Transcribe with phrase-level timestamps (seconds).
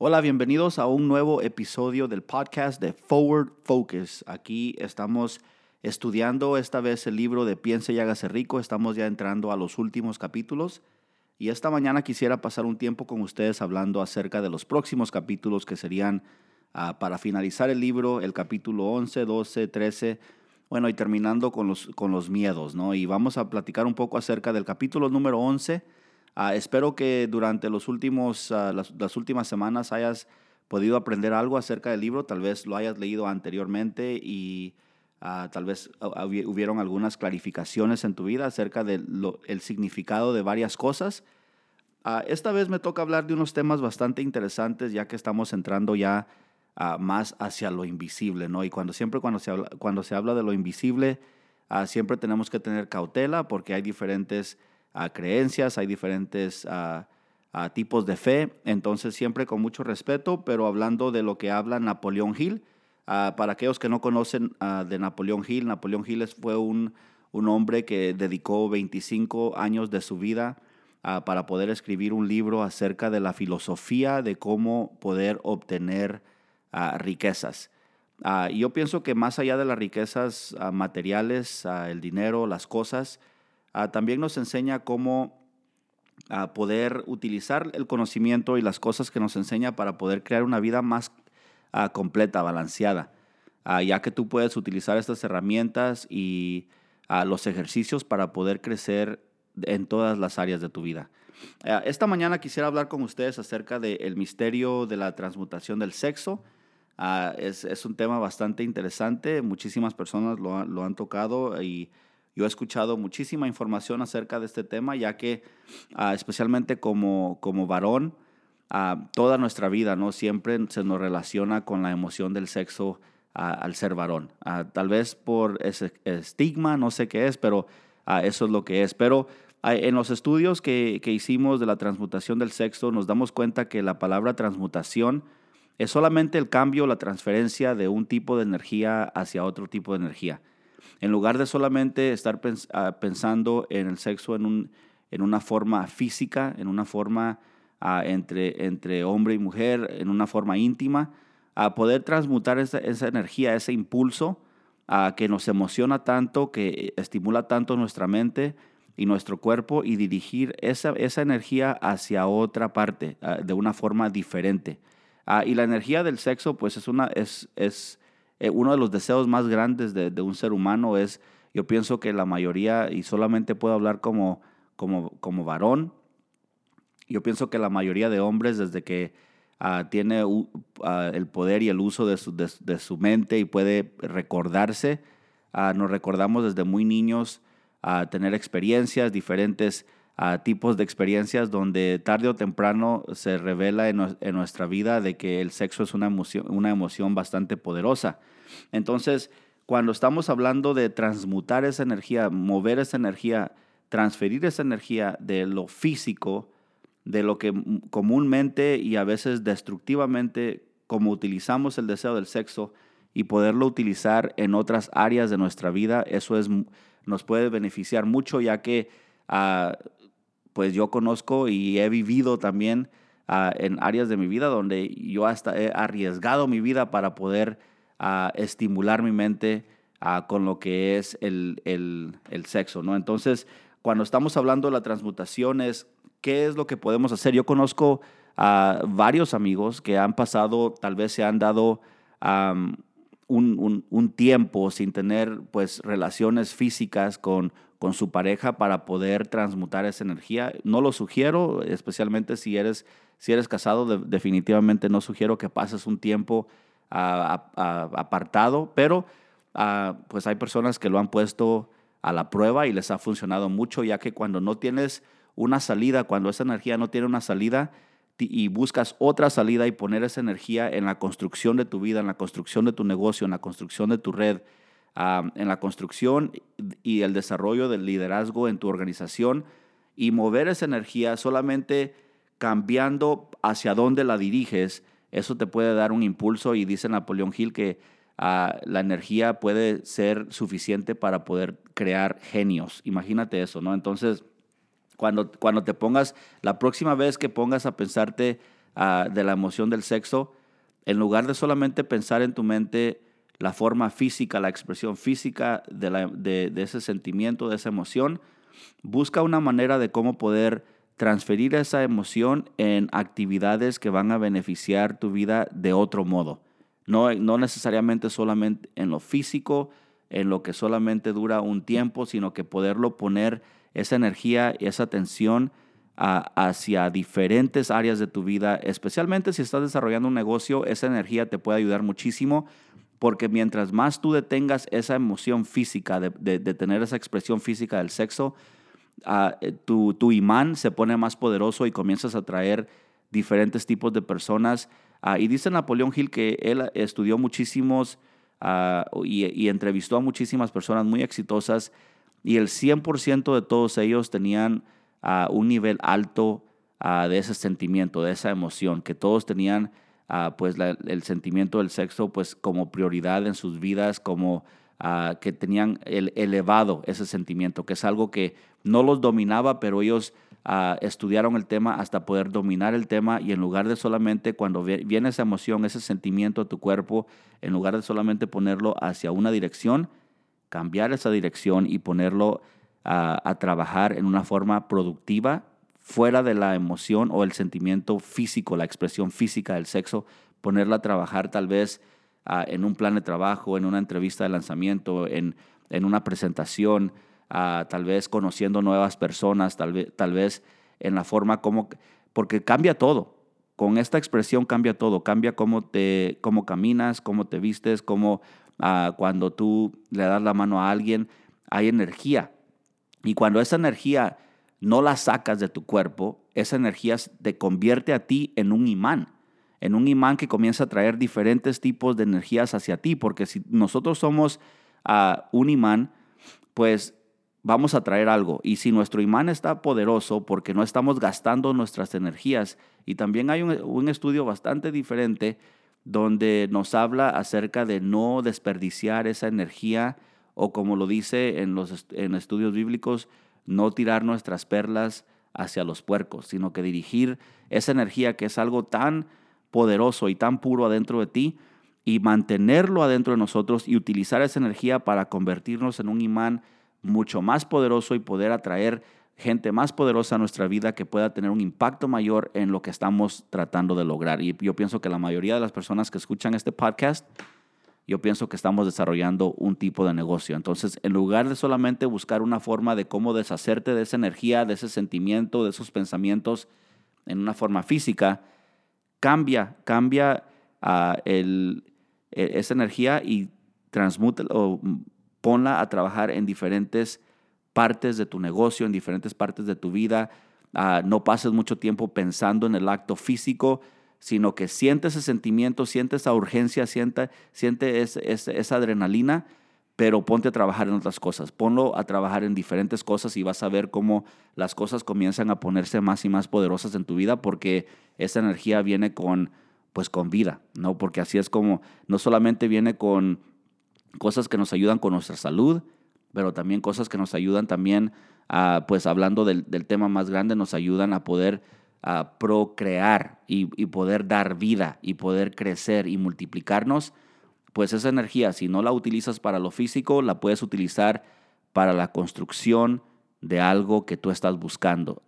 [0.00, 4.22] Hola, bienvenidos a un nuevo episodio del podcast de Forward Focus.
[4.28, 5.40] Aquí estamos
[5.82, 8.60] estudiando esta vez el libro de Piense y hágase rico.
[8.60, 10.82] Estamos ya entrando a los últimos capítulos
[11.36, 15.66] y esta mañana quisiera pasar un tiempo con ustedes hablando acerca de los próximos capítulos
[15.66, 16.22] que serían
[16.76, 20.20] uh, para finalizar el libro, el capítulo 11, 12, 13,
[20.70, 22.94] bueno, y terminando con los, con los miedos, ¿no?
[22.94, 25.82] Y vamos a platicar un poco acerca del capítulo número 11
[26.34, 30.28] Ah, espero que durante los últimos, ah, las, últimas semanas hayas
[30.68, 34.74] podido aprender algo acerca del libro, tal vez lo hayas leído anteriormente y
[35.20, 39.06] ah, tal vez hubieron algunas clarificaciones en tu vida acerca del
[39.46, 41.24] el significado de varias cosas.
[42.26, 46.26] esta vez me toca hablar de unos temas bastante interesantes ya que estamos entrando ya
[47.00, 48.62] más hacia lo invisible, ¿no?
[48.62, 51.18] Y cuando siempre cuando se habla, cuando se habla de lo invisible,
[51.86, 54.58] siempre tenemos que tener cautela porque hay diferentes
[55.12, 56.66] creencias, hay diferentes
[57.72, 62.34] tipos de fe, entonces siempre con mucho respeto, pero hablando de lo que habla Napoleón
[62.36, 62.62] Hill.
[63.04, 64.52] para aquellos que no conocen
[64.86, 66.94] de Napoleón Hill, Napoleón Hill fue un,
[67.32, 70.56] un, hombre que dedicó 25 años de su vida
[71.02, 76.22] para poder escribir un libro acerca de la filosofía de cómo poder obtener
[76.98, 77.70] riquezas.
[78.52, 83.20] yo pienso que más allá de las riquezas materiales, el dinero, las cosas,
[83.80, 85.40] Ah, también nos enseña cómo
[86.30, 90.58] ah, poder utilizar el conocimiento y las cosas que nos enseña para poder crear una
[90.58, 91.12] vida más
[91.70, 93.12] ah, completa, balanceada,
[93.84, 96.66] ya que tú puedes utilizar estas herramientas y
[97.24, 99.22] los ejercicios para poder crecer
[99.62, 101.08] en todas las áreas de tu vida.
[101.84, 106.42] esta mañana quisiera hablar con ustedes acerca del misterio de la transmutación del sexo.
[107.36, 111.90] Es, un tema bastante interesante, muchísimas personas lo han tocado y
[112.38, 115.42] yo he escuchado muchísima información acerca de este tema, ya que
[115.96, 118.14] ah, especialmente como, como varón,
[118.70, 120.12] ah, toda nuestra vida ¿no?
[120.12, 123.00] siempre se nos relaciona con la emoción del sexo
[123.34, 124.30] ah, al ser varón.
[124.72, 127.66] tal vez por ese estigma, no sé qué es, pero
[128.22, 128.94] eso es lo que es.
[128.94, 129.26] Pero
[129.64, 133.82] en los estudios que, que hicimos de la transmutación del sexo, nos damos cuenta que
[133.82, 135.24] la palabra transmutación
[135.78, 140.04] es solamente el cambio, la transferencia de un tipo de energía hacia otro tipo de
[140.04, 140.40] energía.
[141.00, 142.40] En lugar de solamente estar
[142.72, 144.70] ah, pensando en el sexo en, un,
[145.10, 147.40] en una forma física, en una forma
[147.80, 151.10] ah, entre, entre hombre y mujer, en una forma íntima,
[151.54, 154.40] a poder transmutar esa, esa energía, ese impulso
[154.86, 158.54] a que nos emociona tanto, que estimula tanto nuestra mente
[158.96, 164.10] y nuestro cuerpo y dirigir esa, esa energía hacia otra parte ah, de una forma
[164.10, 164.78] diferente.
[165.44, 167.48] y la energía del sexo, pues es, una, es
[168.40, 171.20] eh, uno de los deseos más grandes de, un ser humano es,
[171.54, 174.40] yo pienso que la mayoría, y solamente puedo hablar como,
[174.76, 175.92] como, como varón,
[177.08, 179.14] yo pienso que la mayoría de hombres desde que
[179.58, 180.22] ah, tiene
[180.82, 185.02] ah, el poder y el uso de su, de, su mente y puede recordarse,
[185.52, 187.40] ah, nos recordamos desde muy niños
[187.82, 189.86] a tener experiencias, diferentes
[190.42, 193.96] tipos de experiencias donde tarde o temprano se revela en,
[194.32, 198.18] nuestra vida de que el sexo es una emoción, una emoción bastante poderosa.
[198.72, 199.30] Entonces,
[199.66, 203.52] cuando estamos hablando de transmutar esa energía, mover esa energía,
[203.88, 206.50] transferir esa energía de lo físico,
[207.04, 207.52] de lo que
[207.90, 212.72] comúnmente y a veces destructivamente, como utilizamos el deseo del sexo,
[213.14, 216.48] y poderlo utilizar en otras áreas de nuestra vida, eso es,
[217.04, 218.88] nos puede beneficiar mucho, ya que
[219.28, 219.72] uh,
[220.58, 222.88] pues yo conozco y he vivido también
[223.28, 227.60] ah, en áreas de mi vida donde yo hasta he arriesgado mi vida para poder
[228.00, 229.64] ah, estimular mi mente
[230.00, 232.96] ah, con lo que es el, el, sexo, ¿no?
[232.96, 233.46] Entonces,
[233.82, 235.86] cuando estamos hablando de la transmutación es,
[236.22, 237.34] ¿qué es lo que podemos hacer?
[237.34, 238.00] Yo conozco
[238.36, 241.80] a varios amigos que han pasado, tal vez se han dado
[243.28, 249.84] un, un, tiempo sin tener pues relaciones físicas con, con su pareja para poder transmutar
[249.84, 250.52] esa energía.
[250.64, 252.86] No lo sugiero, especialmente si eres,
[253.18, 256.48] si eres casado, definitivamente no sugiero que pases un tiempo
[256.90, 259.06] apartado, pero
[259.54, 261.70] ah, pues hay personas que lo han puesto
[262.02, 265.02] a la prueba y les ha funcionado mucho, ya que cuando no tienes
[265.34, 267.70] una salida, cuando esa energía no tiene una salida,
[268.18, 272.08] y buscas otra salida y poner esa energía en la construcción de tu vida, en
[272.08, 274.40] la construcción de tu negocio, en la construcción de tu red,
[274.98, 276.32] en la construcción
[276.82, 279.44] y el desarrollo del liderazgo en tu organización
[279.94, 281.94] y mover esa energía solamente
[282.38, 287.52] cambiando hacia dónde la diriges, eso te puede dar un impulso y dice Napoleón Hill
[287.52, 287.78] que
[288.16, 292.80] ah, la energía puede ser suficiente para poder crear genios.
[292.84, 293.74] Imagínate eso, ¿no?
[293.74, 294.24] Entonces,
[294.96, 298.40] cuando, cuando te pongas, la próxima vez que pongas a pensarte
[298.74, 300.32] ah, de la emoción del sexo,
[300.86, 303.07] en lugar de solamente pensar en tu mente
[303.38, 308.20] la forma física, la expresión física de, de ese sentimiento, de esa emoción,
[308.82, 310.64] busca una manera de cómo poder
[310.96, 316.42] transferir esa emoción en actividades que van a beneficiar tu vida de otro modo.
[316.86, 319.70] No, no necesariamente solamente en lo físico,
[320.10, 323.42] en lo que solamente dura un tiempo, sino que poderlo poner
[323.74, 325.52] esa energía y esa atención
[325.96, 331.40] hacia diferentes áreas de tu vida, especialmente si estás desarrollando un negocio, esa energía te
[331.40, 332.46] puede ayudar muchísimo
[332.98, 337.90] porque mientras más tú detengas esa emoción física de, de tener esa expresión física del
[337.90, 338.34] sexo,
[339.40, 342.68] eh, tu, tu, imán se pone más poderoso y comienzas a atraer
[343.10, 344.68] diferentes tipos de personas.
[345.02, 347.98] Ah, y dice Napoleón Hill que él estudió muchísimos
[348.40, 351.72] ah, y, entrevistó a muchísimas personas muy exitosas
[352.24, 354.64] y el 100% de todos ellos tenían
[355.02, 356.44] ah, un nivel alto
[356.80, 359.72] de ese sentimiento, de esa emoción, que todos tenían
[360.36, 364.44] pues el sentimiento del sexo pues como prioridad en sus vidas, como
[365.20, 370.14] que tenían el, elevado ese sentimiento, que es algo que no los dominaba, pero ellos
[370.44, 374.62] ah, estudiaron el tema hasta poder dominar el tema y en lugar de solamente cuando
[374.62, 377.06] viene esa emoción, ese sentimiento a tu cuerpo,
[377.42, 379.88] en lugar de solamente ponerlo hacia una dirección,
[380.48, 382.40] cambiar esa dirección y ponerlo
[382.84, 385.42] a trabajar en una forma productiva
[385.88, 390.04] fuera de la emoción o el sentimiento físico, la expresión física del sexo,
[390.42, 391.80] ponerla a trabajar tal vez
[392.46, 395.34] en un plan de trabajo, en una entrevista de lanzamiento, en,
[395.70, 396.92] en una presentación,
[397.30, 400.44] tal vez conociendo nuevas personas, tal vez, tal vez
[400.78, 401.70] en la forma como,
[402.12, 403.16] porque cambia todo.
[403.56, 408.20] Con esta expresión cambia todo, cambia cómo, te, cómo caminas, cómo te vistes, cómo
[408.98, 411.08] cuando tú le das la mano a alguien,
[411.48, 412.30] hay energía.
[413.04, 414.18] Y cuando esa energía
[414.60, 419.18] no la sacas de tu cuerpo, esa energía te convierte a ti en un imán
[419.60, 423.42] en un imán que comienza a traer diferentes tipos de energías hacia ti, porque si
[423.48, 424.40] nosotros somos
[424.84, 425.92] ah, un imán,
[426.54, 426.94] pues
[427.42, 428.40] vamos a traer algo.
[428.42, 433.42] Y si nuestro imán está poderoso porque no estamos gastando nuestras energías, y también hay
[433.42, 435.38] un, estudio bastante diferente
[435.84, 439.96] donde nos habla acerca de no desperdiciar esa energía
[440.34, 443.08] o como lo dice en los en estudios bíblicos,
[443.48, 447.18] no tirar nuestras perlas hacia los puercos, sino que dirigir
[447.50, 449.06] esa energía que es algo tan
[449.50, 451.38] poderoso y tan puro adentro de ti
[451.84, 456.42] y mantenerlo adentro de nosotros y utilizar esa energía para convertirnos en un imán
[456.82, 458.82] mucho más poderoso y poder atraer
[459.16, 462.70] gente más poderosa a nuestra vida que pueda tener un impacto mayor en lo que
[462.70, 464.20] estamos tratando de lograr.
[464.20, 467.06] Y yo pienso que la mayoría de las personas que escuchan este podcast,
[467.88, 470.36] yo pienso que estamos desarrollando un tipo de negocio.
[470.36, 474.54] Entonces, en lugar de solamente buscar una forma de cómo deshacerte de esa energía, de
[474.54, 476.48] ese sentimiento, de esos pensamientos
[477.06, 478.20] en una forma física,
[479.00, 480.24] cambia, cambia
[480.60, 481.62] ah, e,
[482.10, 483.30] esa energía y
[483.70, 484.60] transmuta o
[485.22, 487.00] ponla a trabajar en diferentes
[487.54, 490.10] partes de tu negocio, en diferentes partes de tu vida.
[490.52, 493.62] Ah, no pases mucho tiempo pensando en el acto físico,
[493.98, 499.26] sino que siente ese sentimiento, siente esa urgencia, siente, siente esa adrenalina
[499.78, 503.44] pero ponte a trabajar en otras cosas, ponlo a trabajar en diferentes cosas y vas
[503.44, 504.04] a ver cómo
[504.34, 508.60] las cosas comienzan a ponerse más y más poderosas en tu vida porque esa energía
[508.62, 509.30] viene con
[509.72, 510.76] pues con vida, ¿no?
[510.78, 513.20] Porque así es como no solamente viene con
[513.98, 515.62] cosas que nos ayudan con nuestra salud,
[516.12, 517.92] pero también cosas que nos ayudan también
[518.28, 521.40] a, pues hablando del, tema más grande, nos ayudan a poder
[522.18, 526.92] procrear y, poder dar vida y poder crecer y multiplicarnos
[527.52, 531.02] pues esa energía, si no la utilizas para lo físico, la puedes utilizar
[531.52, 532.82] para la construcción
[533.20, 535.02] de algo que tú estás buscando,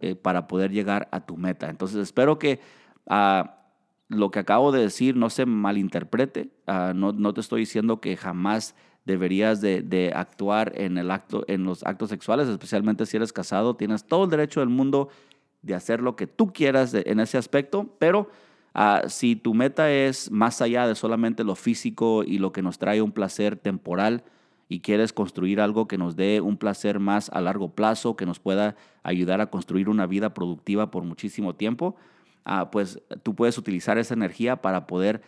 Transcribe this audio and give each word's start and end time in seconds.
eh, 0.00 0.14
para 0.14 0.46
poder 0.46 0.70
llegar 0.70 1.08
a 1.10 1.26
tu 1.26 1.36
meta. 1.36 1.68
Entonces 1.68 1.98
espero 1.98 2.38
que 2.38 2.60
ah, 3.08 3.56
lo 4.08 4.30
que 4.30 4.38
acabo 4.38 4.72
de 4.72 4.82
decir 4.82 5.16
no 5.16 5.30
se 5.30 5.46
malinterprete. 5.46 6.50
Ah, 6.66 6.92
no, 6.94 7.34
te 7.34 7.40
estoy 7.40 7.60
diciendo 7.60 8.00
que 8.00 8.16
jamás 8.16 8.76
deberías 9.04 9.60
de, 9.60 10.12
actuar 10.14 10.72
en, 10.76 10.98
el 10.98 11.10
acto, 11.10 11.44
en 11.48 11.64
los 11.64 11.82
actos 11.84 12.10
sexuales, 12.10 12.48
especialmente 12.48 13.06
si 13.06 13.16
eres 13.16 13.32
casado. 13.32 13.74
Tienes 13.74 14.04
todo 14.04 14.24
el 14.24 14.30
derecho 14.30 14.60
del 14.60 14.68
mundo 14.68 15.08
de 15.62 15.74
hacer 15.74 16.00
lo 16.00 16.16
que 16.16 16.26
tú 16.26 16.52
quieras 16.52 16.94
en 16.94 17.20
ese 17.20 17.38
aspecto, 17.38 17.94
pero 17.98 18.28
Ah, 18.72 19.04
si 19.08 19.34
tu 19.34 19.54
meta 19.54 19.90
es 19.90 20.30
más 20.30 20.62
allá 20.62 20.86
de 20.86 20.94
solamente 20.94 21.42
lo 21.42 21.56
físico 21.56 22.22
y 22.22 22.38
lo 22.38 22.52
que 22.52 22.62
nos 22.62 22.78
trae 22.78 23.02
un 23.02 23.12
placer 23.12 23.56
temporal 23.56 24.22
y 24.68 24.80
quieres 24.80 25.12
construir 25.12 25.60
algo 25.60 25.88
que 25.88 25.98
nos 25.98 26.14
dé 26.14 26.40
un 26.40 26.56
placer 26.56 27.00
más 27.00 27.30
a 27.30 27.40
largo 27.40 27.74
plazo, 27.74 28.14
que 28.14 28.26
nos 28.26 28.38
pueda 28.38 28.76
ayudar 29.02 29.40
a 29.40 29.50
construir 29.50 29.88
una 29.88 30.06
vida 30.06 30.34
productiva 30.34 30.92
por 30.92 31.02
muchísimo 31.02 31.56
tiempo, 31.56 31.96
ah, 32.44 32.70
pues 32.70 33.02
tú 33.24 33.34
puedes 33.34 33.58
utilizar 33.58 33.98
esa 33.98 34.14
energía 34.14 34.62
para 34.62 34.86
poder 34.86 35.22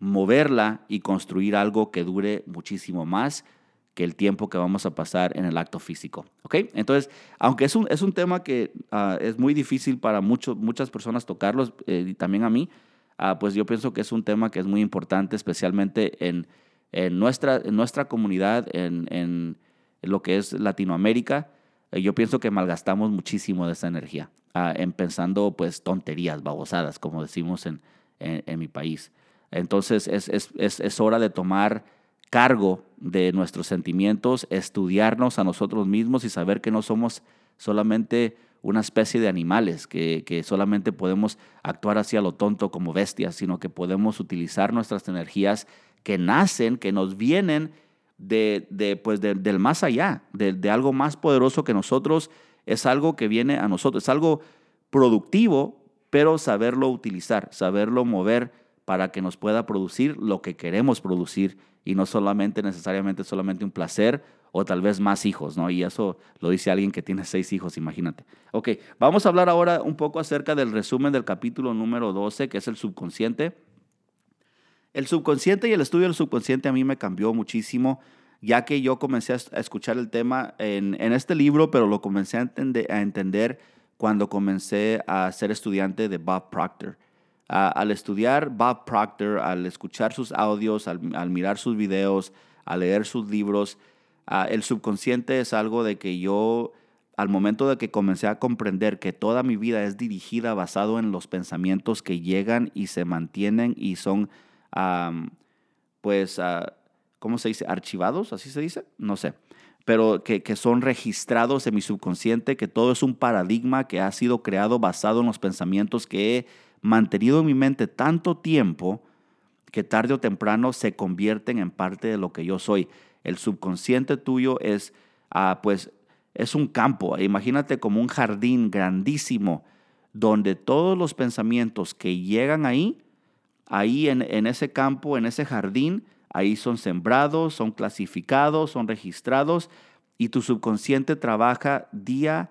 moverla 0.00 0.80
y 0.88 1.00
construir 1.00 1.54
algo 1.54 1.92
que 1.92 2.02
dure 2.02 2.42
muchísimo 2.46 3.06
más 3.06 3.44
el 4.04 4.14
tiempo 4.14 4.48
que 4.48 4.58
vamos 4.58 4.86
a 4.86 4.94
pasar 4.94 5.36
en 5.36 5.44
el 5.44 5.56
acto 5.56 5.78
físico. 5.78 6.26
¿Ok? 6.42 6.54
Entonces, 6.74 7.10
aunque 7.38 7.64
es 7.64 7.76
un, 7.76 7.86
es 7.90 8.02
un 8.02 8.12
tema 8.12 8.42
que 8.42 8.72
ah, 8.90 9.18
es 9.20 9.38
muy 9.38 9.54
difícil 9.54 9.98
para 9.98 10.20
muchas 10.20 10.90
personas 10.90 11.26
tocarlos, 11.26 11.72
eh, 11.86 12.04
y 12.08 12.14
también 12.14 12.44
a 12.44 12.50
mí, 12.50 12.68
Ah, 13.18 13.40
pues 13.40 13.54
yo 13.54 13.66
pienso 13.66 13.92
que 13.92 14.00
es 14.00 14.12
un 14.12 14.22
tema 14.22 14.50
que 14.50 14.60
es 14.60 14.66
muy 14.66 14.80
importante, 14.80 15.34
especialmente 15.34 16.28
en, 16.28 16.46
en, 16.92 17.18
nuestra, 17.18 17.56
en 17.56 17.74
nuestra 17.74 18.06
comunidad, 18.06 18.68
en, 18.74 19.08
en, 19.10 19.58
lo 20.02 20.22
que 20.22 20.38
es 20.38 20.52
Latinoamérica. 20.52 21.50
Eh, 21.90 22.00
yo 22.00 22.14
pienso 22.14 22.38
que 22.38 22.52
malgastamos 22.52 23.10
muchísimo 23.10 23.66
de 23.66 23.72
esa 23.72 23.88
energía. 23.88 24.30
ah, 24.54 24.72
en 24.74 24.92
pensando 24.92 25.52
pues 25.56 25.82
tonterías, 25.82 26.42
babosadas, 26.44 27.00
como 27.00 27.22
decimos 27.22 27.66
en, 27.66 27.82
en, 28.20 28.58
mi 28.58 28.68
país. 28.68 29.10
Entonces 29.50 30.06
es, 30.06 30.28
es, 30.28 30.50
es, 30.56 30.78
es 30.78 31.00
hora 31.00 31.18
de 31.18 31.30
tomar 31.30 31.84
cargo 32.30 32.84
de 32.96 33.32
nuestros 33.32 33.66
sentimientos, 33.66 34.46
estudiarnos 34.50 35.38
a 35.38 35.44
nosotros 35.44 35.86
mismos 35.86 36.24
y 36.24 36.30
saber 36.30 36.60
que 36.60 36.70
no 36.70 36.82
somos 36.82 37.22
solamente 37.56 38.36
una 38.62 38.80
especie 38.80 39.20
de 39.20 39.28
animales, 39.28 39.86
que, 39.86 40.24
que, 40.26 40.42
solamente 40.42 40.92
podemos 40.92 41.38
actuar 41.62 41.96
hacia 41.98 42.20
lo 42.20 42.34
tonto 42.34 42.70
como 42.70 42.92
bestias, 42.92 43.36
sino 43.36 43.60
que 43.60 43.68
podemos 43.68 44.18
utilizar 44.18 44.72
nuestras 44.72 45.08
energías 45.08 45.66
que 46.02 46.18
nacen, 46.18 46.76
que 46.76 46.90
nos 46.90 47.16
vienen 47.16 47.70
de, 48.18 48.66
de 48.70 48.96
pues 48.96 49.20
del 49.20 49.58
más 49.60 49.84
allá, 49.84 50.22
de, 50.32 50.52
de, 50.52 50.70
algo 50.70 50.92
más 50.92 51.16
poderoso 51.16 51.62
que 51.62 51.72
nosotros, 51.72 52.30
es 52.66 52.84
algo 52.84 53.14
que 53.14 53.28
viene 53.28 53.58
a 53.58 53.68
nosotros, 53.68 54.02
es 54.02 54.08
algo 54.08 54.40
productivo, 54.90 55.80
pero 56.10 56.36
saberlo 56.38 56.88
utilizar, 56.88 57.48
saberlo 57.52 58.04
mover 58.04 58.52
para 58.84 59.12
que 59.12 59.22
nos 59.22 59.36
pueda 59.36 59.66
producir 59.66 60.16
lo 60.16 60.42
que 60.42 60.56
queremos 60.56 61.00
producir 61.00 61.58
y 61.88 61.94
no 61.94 62.04
solamente 62.04 62.62
necesariamente 62.62 63.24
solamente 63.24 63.64
un 63.64 63.70
placer 63.70 64.22
o 64.52 64.62
tal 64.62 64.82
vez 64.82 65.00
más 65.00 65.24
hijos, 65.24 65.56
¿no? 65.56 65.70
Y 65.70 65.82
eso 65.82 66.18
lo 66.38 66.50
dice 66.50 66.70
alguien 66.70 66.90
que 66.90 67.00
tiene 67.00 67.24
seis 67.24 67.50
hijos, 67.54 67.78
imagínate. 67.78 68.26
Ok, 68.52 68.68
vamos 68.98 69.24
a 69.24 69.30
hablar 69.30 69.48
ahora 69.48 69.80
un 69.80 69.96
poco 69.96 70.20
acerca 70.20 70.54
del 70.54 70.70
resumen 70.70 71.14
del 71.14 71.24
capítulo 71.24 71.72
número 71.72 72.12
12, 72.12 72.50
que 72.50 72.58
es 72.58 72.68
el 72.68 72.76
subconsciente. 72.76 73.56
El 74.92 75.06
subconsciente 75.06 75.66
y 75.66 75.72
el 75.72 75.80
estudio 75.80 76.04
del 76.04 76.14
subconsciente 76.14 76.68
a 76.68 76.72
mí 76.72 76.84
me 76.84 76.98
cambió 76.98 77.32
muchísimo, 77.32 78.00
ya 78.42 78.66
que 78.66 78.82
yo 78.82 78.98
comencé 78.98 79.32
a 79.32 79.58
escuchar 79.58 79.96
el 79.96 80.10
tema 80.10 80.56
en, 80.58 80.94
este 80.94 81.34
libro, 81.34 81.70
pero 81.70 81.86
lo 81.86 82.02
comencé 82.02 82.36
a 82.36 82.42
entender, 82.42 82.92
a 82.92 83.00
entender, 83.00 83.60
cuando 83.96 84.28
comencé 84.28 85.00
a 85.06 85.32
ser 85.32 85.50
estudiante 85.50 86.10
de 86.10 86.18
Bob 86.18 86.50
Proctor 86.50 86.98
al 87.48 87.90
estudiar 87.90 88.50
Bob 88.50 88.84
Proctor, 88.84 89.38
al 89.38 89.64
escuchar 89.64 90.12
sus 90.12 90.32
audios, 90.32 90.86
al, 90.86 91.30
mirar 91.30 91.56
sus 91.56 91.76
videos, 91.76 92.32
al 92.66 92.80
leer 92.80 93.06
sus 93.06 93.28
libros, 93.30 93.78
el 94.50 94.62
subconsciente 94.62 95.40
es 95.40 95.54
algo 95.54 95.82
de 95.82 95.96
que 95.96 96.18
yo, 96.18 96.72
al 97.16 97.30
momento 97.30 97.66
de 97.68 97.78
que 97.78 97.90
comencé 97.90 98.26
a 98.26 98.38
comprender 98.38 98.98
que 98.98 99.14
toda 99.14 99.42
mi 99.42 99.56
vida 99.56 99.82
es 99.84 99.96
dirigida 99.96 100.52
basado 100.52 100.98
en 100.98 101.10
los 101.10 101.26
pensamientos 101.26 102.02
que 102.02 102.20
llegan 102.20 102.70
y 102.74 102.88
se 102.88 103.06
mantienen 103.06 103.74
y 103.78 103.96
son, 103.96 104.28
pues, 106.02 106.38
uh, 106.38 106.66
¿cómo 107.18 107.38
se 107.38 107.48
dice? 107.48 107.64
Archivados, 107.66 108.34
así 108.34 108.50
se 108.50 108.60
dice, 108.60 108.84
no 108.98 109.16
sé. 109.16 109.32
Pero 109.86 110.22
que, 110.22 110.42
que, 110.42 110.54
son 110.54 110.82
registrados 110.82 111.66
en 111.66 111.74
mi 111.74 111.80
subconsciente, 111.80 112.58
que 112.58 112.68
todo 112.68 112.92
es 112.92 113.02
un 113.02 113.14
paradigma 113.14 113.88
que 113.88 114.00
ha 114.00 114.12
sido 114.12 114.42
creado 114.42 114.78
basado 114.78 115.20
en 115.20 115.26
los 115.26 115.38
pensamientos 115.38 116.06
que 116.06 116.36
he 116.36 116.46
mantenido 116.80 117.40
en 117.40 117.46
mi 117.46 117.54
mente 117.54 117.86
tanto 117.86 118.36
tiempo 118.36 119.02
que 119.70 119.84
tarde 119.84 120.14
o 120.14 120.20
temprano 120.20 120.72
se 120.72 120.96
convierten 120.96 121.58
en 121.58 121.70
parte 121.70 122.08
de 122.08 122.18
lo 122.18 122.32
que 122.32 122.44
yo 122.44 122.58
soy. 122.58 122.88
El 123.24 123.36
subconsciente 123.36 124.16
tuyo 124.16 124.58
es, 124.60 124.94
ah, 125.30 125.60
pues, 125.62 125.92
es 126.34 126.54
un 126.54 126.68
campo. 126.68 127.18
Imagínate 127.18 127.78
como 127.78 128.00
un 128.00 128.08
jardín 128.08 128.70
grandísimo 128.70 129.64
donde 130.12 130.54
todos 130.54 130.96
los 130.96 131.14
pensamientos 131.14 131.94
que 131.94 132.16
llegan 132.16 132.64
ahí, 132.64 132.98
ahí 133.66 134.08
en, 134.08 134.22
en 134.22 134.46
ese 134.46 134.72
campo, 134.72 135.18
en 135.18 135.26
ese 135.26 135.44
jardín, 135.44 136.04
ahí 136.32 136.56
son 136.56 136.78
sembrados, 136.78 137.54
son 137.54 137.72
clasificados, 137.72 138.70
son 138.70 138.88
registrados 138.88 139.68
y 140.16 140.30
tu 140.30 140.42
subconsciente 140.42 141.16
trabaja 141.16 141.88
día 141.92 142.50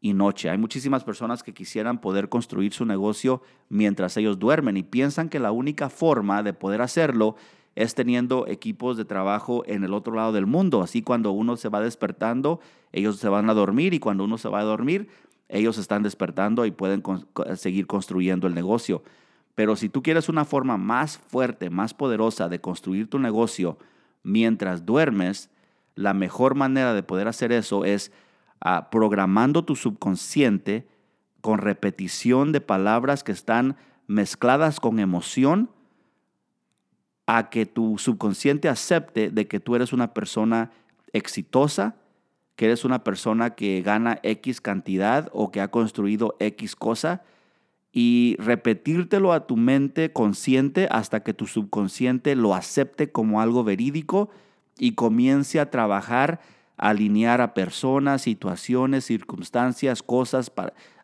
y 0.00 0.12
noche. 0.12 0.50
Hay 0.50 0.58
muchísimas 0.58 1.04
personas 1.04 1.42
que 1.42 1.54
quisieran 1.54 2.00
poder 2.00 2.28
construir 2.28 2.72
su 2.72 2.84
negocio 2.84 3.42
mientras 3.68 4.16
ellos 4.16 4.38
duermen 4.38 4.76
y 4.76 4.82
piensan 4.82 5.28
que 5.28 5.40
la 5.40 5.52
única 5.52 5.88
forma 5.88 6.42
de 6.42 6.52
poder 6.52 6.82
hacerlo 6.82 7.36
es 7.74 7.94
teniendo 7.94 8.46
equipos 8.46 8.96
de 8.96 9.04
trabajo 9.04 9.62
en 9.66 9.84
el 9.84 9.92
otro 9.92 10.14
lado 10.14 10.32
del 10.32 10.46
mundo. 10.46 10.82
Así 10.82 11.02
cuando 11.02 11.30
uno 11.32 11.56
se 11.56 11.68
va 11.68 11.80
despertando, 11.80 12.60
ellos 12.92 13.16
se 13.16 13.28
van 13.28 13.50
a 13.50 13.54
dormir 13.54 13.94
y 13.94 13.98
cuando 13.98 14.24
uno 14.24 14.38
se 14.38 14.48
va 14.48 14.60
a 14.60 14.64
dormir, 14.64 15.08
ellos 15.48 15.78
están 15.78 16.02
despertando 16.02 16.66
y 16.66 16.70
pueden 16.70 17.02
seguir 17.54 17.86
construyendo 17.86 18.46
el 18.46 18.54
negocio. 18.54 19.02
Pero 19.54 19.76
si 19.76 19.88
tú 19.88 20.02
quieres 20.02 20.28
una 20.28 20.44
forma 20.44 20.76
más 20.76 21.18
fuerte, 21.18 21.70
más 21.70 21.94
poderosa 21.94 22.48
de 22.48 22.60
construir 22.60 23.08
tu 23.08 23.18
negocio 23.18 23.78
mientras 24.22 24.84
duermes, 24.84 25.50
la 25.94 26.14
mejor 26.14 26.54
manera 26.54 26.94
de 26.94 27.02
poder 27.02 27.28
hacer 27.28 27.52
eso 27.52 27.84
es 27.84 28.12
programando 28.90 29.64
tu 29.64 29.76
subconsciente 29.76 30.86
con 31.40 31.58
repetición 31.58 32.52
de 32.52 32.60
palabras 32.60 33.22
que 33.22 33.32
están 33.32 33.76
mezcladas 34.06 34.80
con 34.80 34.98
emoción 34.98 35.70
a 37.26 37.50
que 37.50 37.66
tu 37.66 37.98
subconsciente 37.98 38.68
acepte 38.68 39.30
de 39.30 39.46
que 39.46 39.60
tú 39.60 39.74
eres 39.74 39.92
una 39.92 40.14
persona 40.14 40.70
exitosa, 41.12 41.96
que 42.54 42.66
eres 42.66 42.84
una 42.84 43.04
persona 43.04 43.50
que 43.50 43.82
gana 43.82 44.18
X 44.22 44.60
cantidad 44.60 45.28
o 45.32 45.50
que 45.50 45.60
ha 45.60 45.70
construido 45.70 46.36
X 46.40 46.76
cosa 46.76 47.22
y 47.92 48.36
repetírtelo 48.38 49.32
a 49.32 49.46
tu 49.46 49.56
mente 49.56 50.12
consciente 50.12 50.88
hasta 50.90 51.22
que 51.22 51.34
tu 51.34 51.46
subconsciente 51.46 52.36
lo 52.36 52.54
acepte 52.54 53.10
como 53.10 53.40
algo 53.40 53.64
verídico 53.64 54.30
y 54.78 54.92
comience 54.92 55.60
a 55.60 55.70
trabajar 55.70 56.40
alinear 56.76 57.40
a 57.40 57.54
personas, 57.54 58.22
situaciones, 58.22 59.04
circunstancias, 59.04 60.02
cosas, 60.02 60.52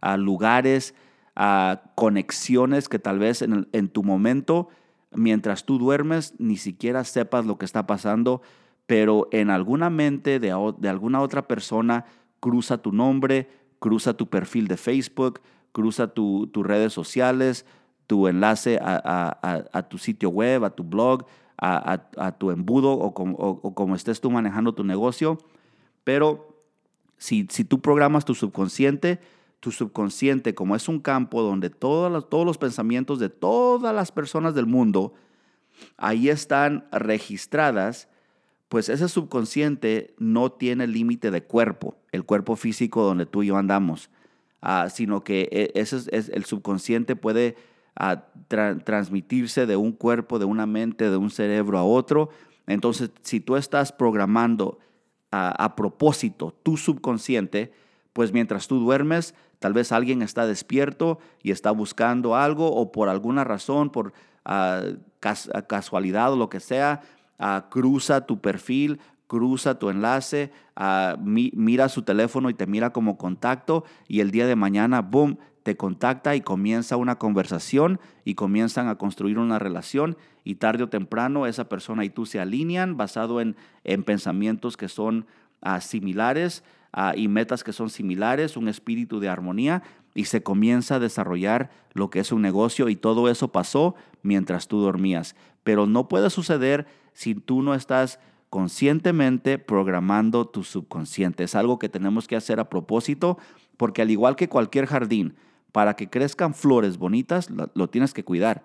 a 0.01 0.17
lugares, 0.17 0.95
a 1.35 1.83
conexiones 1.95 2.89
que 2.89 2.99
tal 2.99 3.19
vez 3.19 3.43
en, 3.43 3.69
en, 3.73 3.89
tu 3.89 4.03
momento, 4.03 4.69
mientras 5.13 5.65
tú 5.65 5.79
duermes, 5.79 6.35
ni 6.39 6.57
siquiera 6.57 7.05
sepas 7.05 7.47
lo 7.47 7.57
que 7.57 7.65
está 7.65 7.87
pasando, 7.87 8.43
pero 8.87 9.29
en 9.33 9.51
alguna 9.51 9.89
mente 9.89 10.39
de, 10.39 10.55
de 10.79 10.89
alguna 10.89 11.21
otra 11.23 11.49
persona 11.49 12.05
cruza 12.41 12.79
tu 12.79 12.93
nombre, 12.93 13.49
cruza 13.79 14.15
tu 14.15 14.29
perfil 14.29 14.69
de 14.69 14.77
Facebook, 14.77 15.41
cruza 15.73 16.09
tus 16.09 16.67
redes 16.67 16.93
sociales, 16.93 17.65
tu 18.07 18.29
enlace 18.29 18.79
a, 18.83 19.69
a, 19.73 19.83
tu 19.85 19.97
sitio 19.97 20.29
web, 20.29 20.65
a 20.65 20.71
tu 20.71 20.85
blog, 20.85 21.25
a, 21.57 22.37
tu 22.39 22.51
embudo 22.51 22.93
o, 22.93 23.07
o 23.07 23.75
como 23.75 23.95
estés 23.95 24.21
tú 24.21 24.31
manejando 24.31 24.75
tu 24.75 24.85
negocio 24.85 25.39
pero 26.05 26.65
si, 27.19 27.47
si 27.51 27.65
tú 27.65 27.81
programas 27.81 28.25
tu 28.25 28.35
subconsciente, 28.35 29.21
tu 29.61 29.71
subconsciente, 29.71 30.55
como 30.57 30.75
es 30.75 30.89
un 30.89 30.99
campo 30.99 31.41
donde 31.43 31.71
todos 31.71 32.11
los, 32.11 32.29
todos 32.29 32.45
los 32.45 32.59
pensamientos 32.59 33.21
de 33.21 33.29
todas 33.29 33.95
las 33.95 34.11
personas 34.11 34.55
del 34.57 34.67
mundo 34.67 35.15
ahí 35.97 36.29
están 36.29 36.89
registradas, 36.91 38.09
pues 38.69 38.89
ese 38.89 39.09
subconsciente 39.09 40.15
no 40.19 40.51
tiene 40.51 40.87
límite 40.87 41.31
de 41.31 41.45
cuerpo, 41.45 41.97
el 42.11 42.25
cuerpo 42.25 42.57
físico 42.57 43.03
donde 43.03 43.27
tú 43.27 43.43
y 43.43 43.49
yo 43.49 43.57
andamos, 43.57 44.11
ah, 44.63 44.89
sino 44.89 45.23
que 45.23 45.49
e, 45.53 45.81
ese 45.81 45.99
es, 46.11 46.29
el 46.31 46.45
subconsciente 46.45 47.15
puede 47.15 47.55
ah, 47.95 48.25
transmitirse 48.49 49.67
de 49.67 49.77
un 49.77 49.93
cuerpo, 49.93 50.39
de 50.39 50.47
una 50.47 50.67
mente, 50.67 51.11
de 51.11 51.17
un 51.17 51.31
cerebro 51.31 51.79
a 51.79 51.85
otro. 51.85 52.31
Entonces, 52.67 53.11
si 53.21 53.41
tú 53.41 53.57
estás 53.57 53.93
programando 53.93 54.79
a, 55.33 55.75
propósito 55.77 56.55
tu 56.63 56.77
subconsciente, 56.77 57.73
pues 58.13 58.33
mientras 58.33 58.69
tú 58.69 58.79
duermes, 58.79 59.35
tal 59.59 59.73
vez 59.73 59.91
alguien 59.91 60.21
está 60.21 60.47
despierto 60.47 61.19
y 61.43 61.51
está 61.51 61.71
buscando 61.71 62.37
algo 62.37 62.75
o 62.75 62.93
por 62.93 63.09
alguna 63.09 63.43
razón, 63.43 63.91
por 63.91 64.13
ah, 64.45 64.83
casualidad 65.67 66.33
o 66.33 66.37
lo 66.37 66.51
que 66.51 66.61
sea, 66.61 67.01
ah, 67.39 67.67
cruza 67.71 68.27
tu 68.27 68.41
perfil, 68.41 69.01
cruza 69.27 69.79
tu 69.79 69.89
enlace, 69.89 70.53
ah, 70.77 71.17
mira 71.19 71.89
su 71.89 72.03
teléfono 72.03 72.51
y 72.51 72.55
te 72.55 72.67
mira 72.67 72.93
como 72.93 73.17
contacto 73.17 73.85
y 74.07 74.21
el 74.21 74.31
día 74.31 74.47
de 74.47 74.57
mañana, 74.57 75.01
boom, 75.01 75.39
te 75.63 75.77
contacta 75.77 76.35
y 76.35 76.41
comienza 76.41 76.97
una 76.97 77.17
conversación 77.17 78.01
y 78.25 78.35
comienzan 78.35 78.89
a 78.89 78.97
construir 78.97 79.39
una 79.39 79.59
relación 79.59 80.17
y 80.45 80.57
tarde 80.57 80.85
o 80.85 80.89
temprano 80.89 81.47
esa 81.47 81.69
persona 81.69 82.05
y 82.05 82.11
tú 82.11 82.27
se 82.27 82.41
alinean 82.41 82.97
basado 82.97 83.41
en, 83.41 83.57
en 83.85 84.03
pensamientos 84.03 84.77
que 84.77 84.89
son 84.89 85.27
ah, 85.61 85.81
similares 85.81 86.65
ah, 86.93 87.15
y 87.17 87.29
metas 87.29 87.63
que 87.63 87.73
son 87.73 87.91
similares, 87.91 88.57
un 88.57 88.69
espíritu 88.69 89.21
de 89.21 89.29
armonía 89.29 89.83
y 90.15 90.25
se 90.27 90.43
comienza 90.43 90.97
a 90.97 91.01
desarrollar 91.01 91.71
lo 91.95 92.11
que 92.11 92.21
es 92.21 92.33
un 92.33 92.43
negocio 92.43 92.89
y 92.89 92.97
todo 92.97 93.29
eso 93.29 93.49
pasó 93.49 93.95
mientras 94.23 94.69
tú 94.69 94.81
dormías. 94.81 95.37
Pero 95.63 95.87
no 95.87 96.09
puede 96.09 96.29
suceder 96.31 96.87
si 97.13 97.35
tú 97.35 97.63
no 97.63 97.75
estás 97.75 98.19
conscientemente 98.51 99.59
programando 99.59 100.47
tu 100.47 100.65
subconsciente. 100.65 101.45
Es 101.45 101.55
algo 101.55 101.79
que 101.79 101.89
tenemos 101.89 102.29
que 102.29 102.37
hacer 102.37 102.61
a 102.61 102.69
propósito 102.69 103.39
porque 103.79 104.03
al 104.03 104.11
igual 104.11 104.37
que 104.37 104.51
cualquier 104.51 104.87
jardín, 104.87 105.35
para 105.73 105.95
que 105.95 106.09
crezcan 106.09 106.55
flores 106.55 106.99
bonitas, 106.99 107.49
lo, 107.51 107.89
tienes 107.89 108.13
que 108.13 108.25
cuidar. 108.25 108.63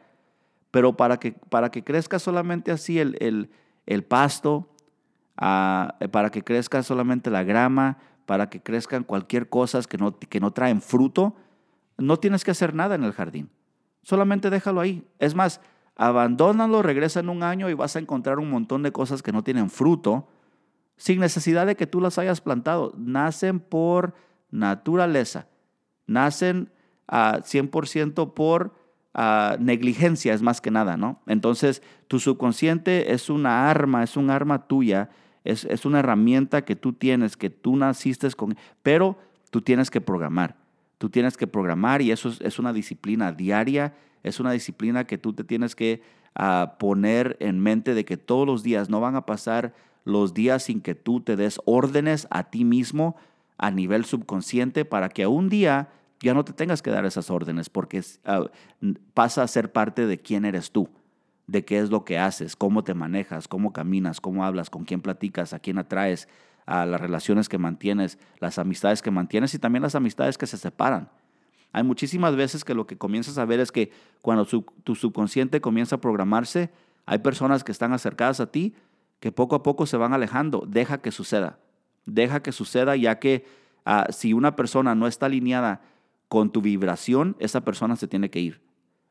Pero 0.72 0.98
para 0.98 1.18
que, 1.18 1.32
para 1.32 1.72
que 1.72 1.84
crezca 1.84 2.20
solamente 2.20 2.72
así 2.72 3.00
el, 3.00 3.50
el, 3.86 4.04
pasto, 4.04 4.70
ah, 5.38 5.98
para 6.12 6.30
que 6.30 6.44
crezca 6.44 6.84
solamente 6.84 7.32
la 7.32 7.44
grama, 7.44 7.98
para 8.26 8.50
que 8.50 8.62
crezcan 8.62 9.06
cualquier 9.06 9.48
cosa 9.48 9.82
que 9.84 9.98
no, 9.98 10.20
que 10.20 10.42
no 10.42 10.52
traen 10.52 10.82
fruto, 10.82 11.36
no 11.98 12.18
tienes 12.18 12.44
que 12.44 12.52
hacer 12.52 12.76
nada 12.76 12.96
en 12.96 13.06
el 13.06 13.14
jardín. 13.14 13.50
Solamente 14.04 14.50
déjalo 14.50 14.82
ahí. 14.82 15.08
Es 15.20 15.34
más, 15.34 15.62
abandónalo, 15.96 16.82
regresa 16.82 17.22
en 17.22 17.30
un 17.30 17.42
año 17.42 17.70
y 17.70 17.74
vas 17.74 17.96
a 17.96 18.00
encontrar 18.00 18.40
un 18.40 18.50
montón 18.50 18.84
de 18.84 18.92
cosas 18.92 19.24
que 19.24 19.32
no 19.32 19.44
tienen 19.44 19.70
fruto 19.70 20.28
sin 20.98 21.20
necesidad 21.20 21.66
de 21.66 21.76
que 21.76 21.88
tú 21.88 22.02
las 22.02 22.18
hayas 22.18 22.42
plantado. 22.42 22.94
Nacen 22.98 23.60
por 23.60 24.14
naturaleza. 24.52 25.48
Nacen 26.06 26.72
a 27.08 27.40
100% 27.42 28.34
por 28.34 28.76
negligencia, 29.60 30.34
es 30.34 30.44
más 30.44 30.62
que 30.62 30.70
nada, 30.70 30.96
¿no? 30.96 31.22
Entonces, 31.26 31.82
tu 32.08 32.20
subconsciente 32.20 33.14
es 33.14 33.30
una 33.30 33.70
arma, 33.70 34.04
es 34.04 34.16
un 34.16 34.30
arma 34.30 34.68
tuya, 34.68 35.10
es, 35.44 35.66
es 35.66 35.86
una 35.86 36.00
herramienta 36.00 36.64
que 36.64 36.76
tú 36.76 36.94
tienes, 36.94 37.36
que 37.36 37.50
tú 37.50 37.76
naciste 37.78 38.30
con, 38.32 38.56
pero 38.84 39.18
tú 39.50 39.62
tienes 39.62 39.90
que 39.90 40.02
programar. 40.02 40.56
Tú 40.98 41.10
tienes 41.10 41.38
que 41.38 41.48
programar 41.48 42.02
y 42.02 42.12
eso 42.12 42.32
es, 42.40 42.60
una 42.60 42.74
disciplina 42.74 43.32
diaria, 43.32 43.96
es 44.24 44.40
una 44.40 44.52
disciplina 44.52 45.06
que 45.06 45.18
tú 45.18 45.34
te 45.34 45.44
tienes 45.44 45.76
que 45.76 46.02
ah, 46.36 46.76
poner 46.80 47.38
en 47.40 47.60
mente 47.60 47.94
de 47.94 48.04
que 48.04 48.18
todos 48.18 48.48
los 48.48 48.64
días 48.64 48.90
no 48.90 49.00
van 49.00 49.16
a 49.16 49.26
pasar 49.26 49.74
los 50.06 50.34
días 50.34 50.64
sin 50.64 50.82
que 50.82 50.96
tú 50.96 51.22
te 51.22 51.36
des 51.36 51.60
órdenes 51.66 52.28
a 52.32 52.50
ti 52.50 52.66
mismo 52.66 53.16
a 53.58 53.70
nivel 53.72 54.06
subconsciente 54.06 54.86
para 54.86 55.10
que 55.10 55.28
un 55.28 55.50
día 55.50 55.90
ya 56.20 56.34
no 56.34 56.44
te 56.44 56.54
tengas 56.54 56.82
que 56.82 56.90
dar 56.90 57.06
esas 57.06 57.30
órdenes 57.30 57.70
porque 57.70 58.04
ah, 58.26 58.46
pasa 59.14 59.44
a 59.44 59.48
ser 59.48 59.72
parte 59.72 60.06
de 60.06 60.20
quién 60.20 60.46
eres 60.46 60.72
tú, 60.72 60.90
de 61.46 61.64
qué 61.64 61.80
es 61.80 61.90
lo 61.90 62.06
que 62.06 62.18
haces, 62.18 62.56
cómo 62.56 62.84
te 62.84 62.94
manejas, 62.94 63.48
cómo 63.48 63.74
caminas, 63.74 64.20
cómo 64.20 64.46
hablas, 64.46 64.70
con 64.70 64.86
quién 64.86 65.02
platicas, 65.02 65.54
a 65.54 65.60
quién 65.60 65.78
atraes, 65.78 66.28
a 66.66 66.86
las 66.86 67.00
relaciones 67.00 67.48
que 67.50 67.58
mantienes, 67.58 68.18
las 68.40 68.58
amistades 68.60 69.02
que 69.02 69.12
mantienes 69.12 69.54
y 69.54 69.60
también 69.60 69.84
las 69.84 69.96
amistades 69.96 70.38
que 70.38 70.48
se 70.48 70.58
separan. 70.58 71.10
Hay 71.72 71.84
muchísimas 71.84 72.36
veces 72.36 72.64
que 72.64 72.74
lo 72.74 72.88
que 72.88 72.98
comienzas 72.98 73.38
a 73.38 73.46
ver 73.46 73.60
es 73.60 73.72
que 73.72 73.92
cuando 74.22 74.46
tu 74.46 74.96
subconsciente 74.96 75.62
comienza 75.62 75.96
a 75.98 76.02
programarse, 76.02 76.72
hay 77.06 77.20
personas 77.20 77.64
que 77.64 77.72
están 77.72 77.94
acercadas 77.94 78.40
a 78.40 78.52
ti 78.52 78.76
que 79.20 79.32
poco 79.32 79.56
a 79.56 79.64
poco 79.64 79.86
se 79.86 79.98
van 79.98 80.14
alejando. 80.14 80.66
Deja 80.68 81.00
que 81.00 81.12
suceda. 81.12 81.60
Deja 82.06 82.42
que 82.42 82.52
suceda 82.52 82.96
ya 82.96 83.20
que 83.20 83.46
ah, 83.86 84.08
si 84.10 84.34
una 84.34 84.56
persona 84.56 84.96
no 84.96 85.08
está 85.08 85.26
alineada 85.26 85.82
con 86.28 86.52
tu 86.52 86.62
vibración, 86.62 87.36
esa 87.40 87.62
persona 87.62 87.96
se 87.96 88.08
tiene 88.08 88.30
que 88.30 88.40
ir. 88.40 88.62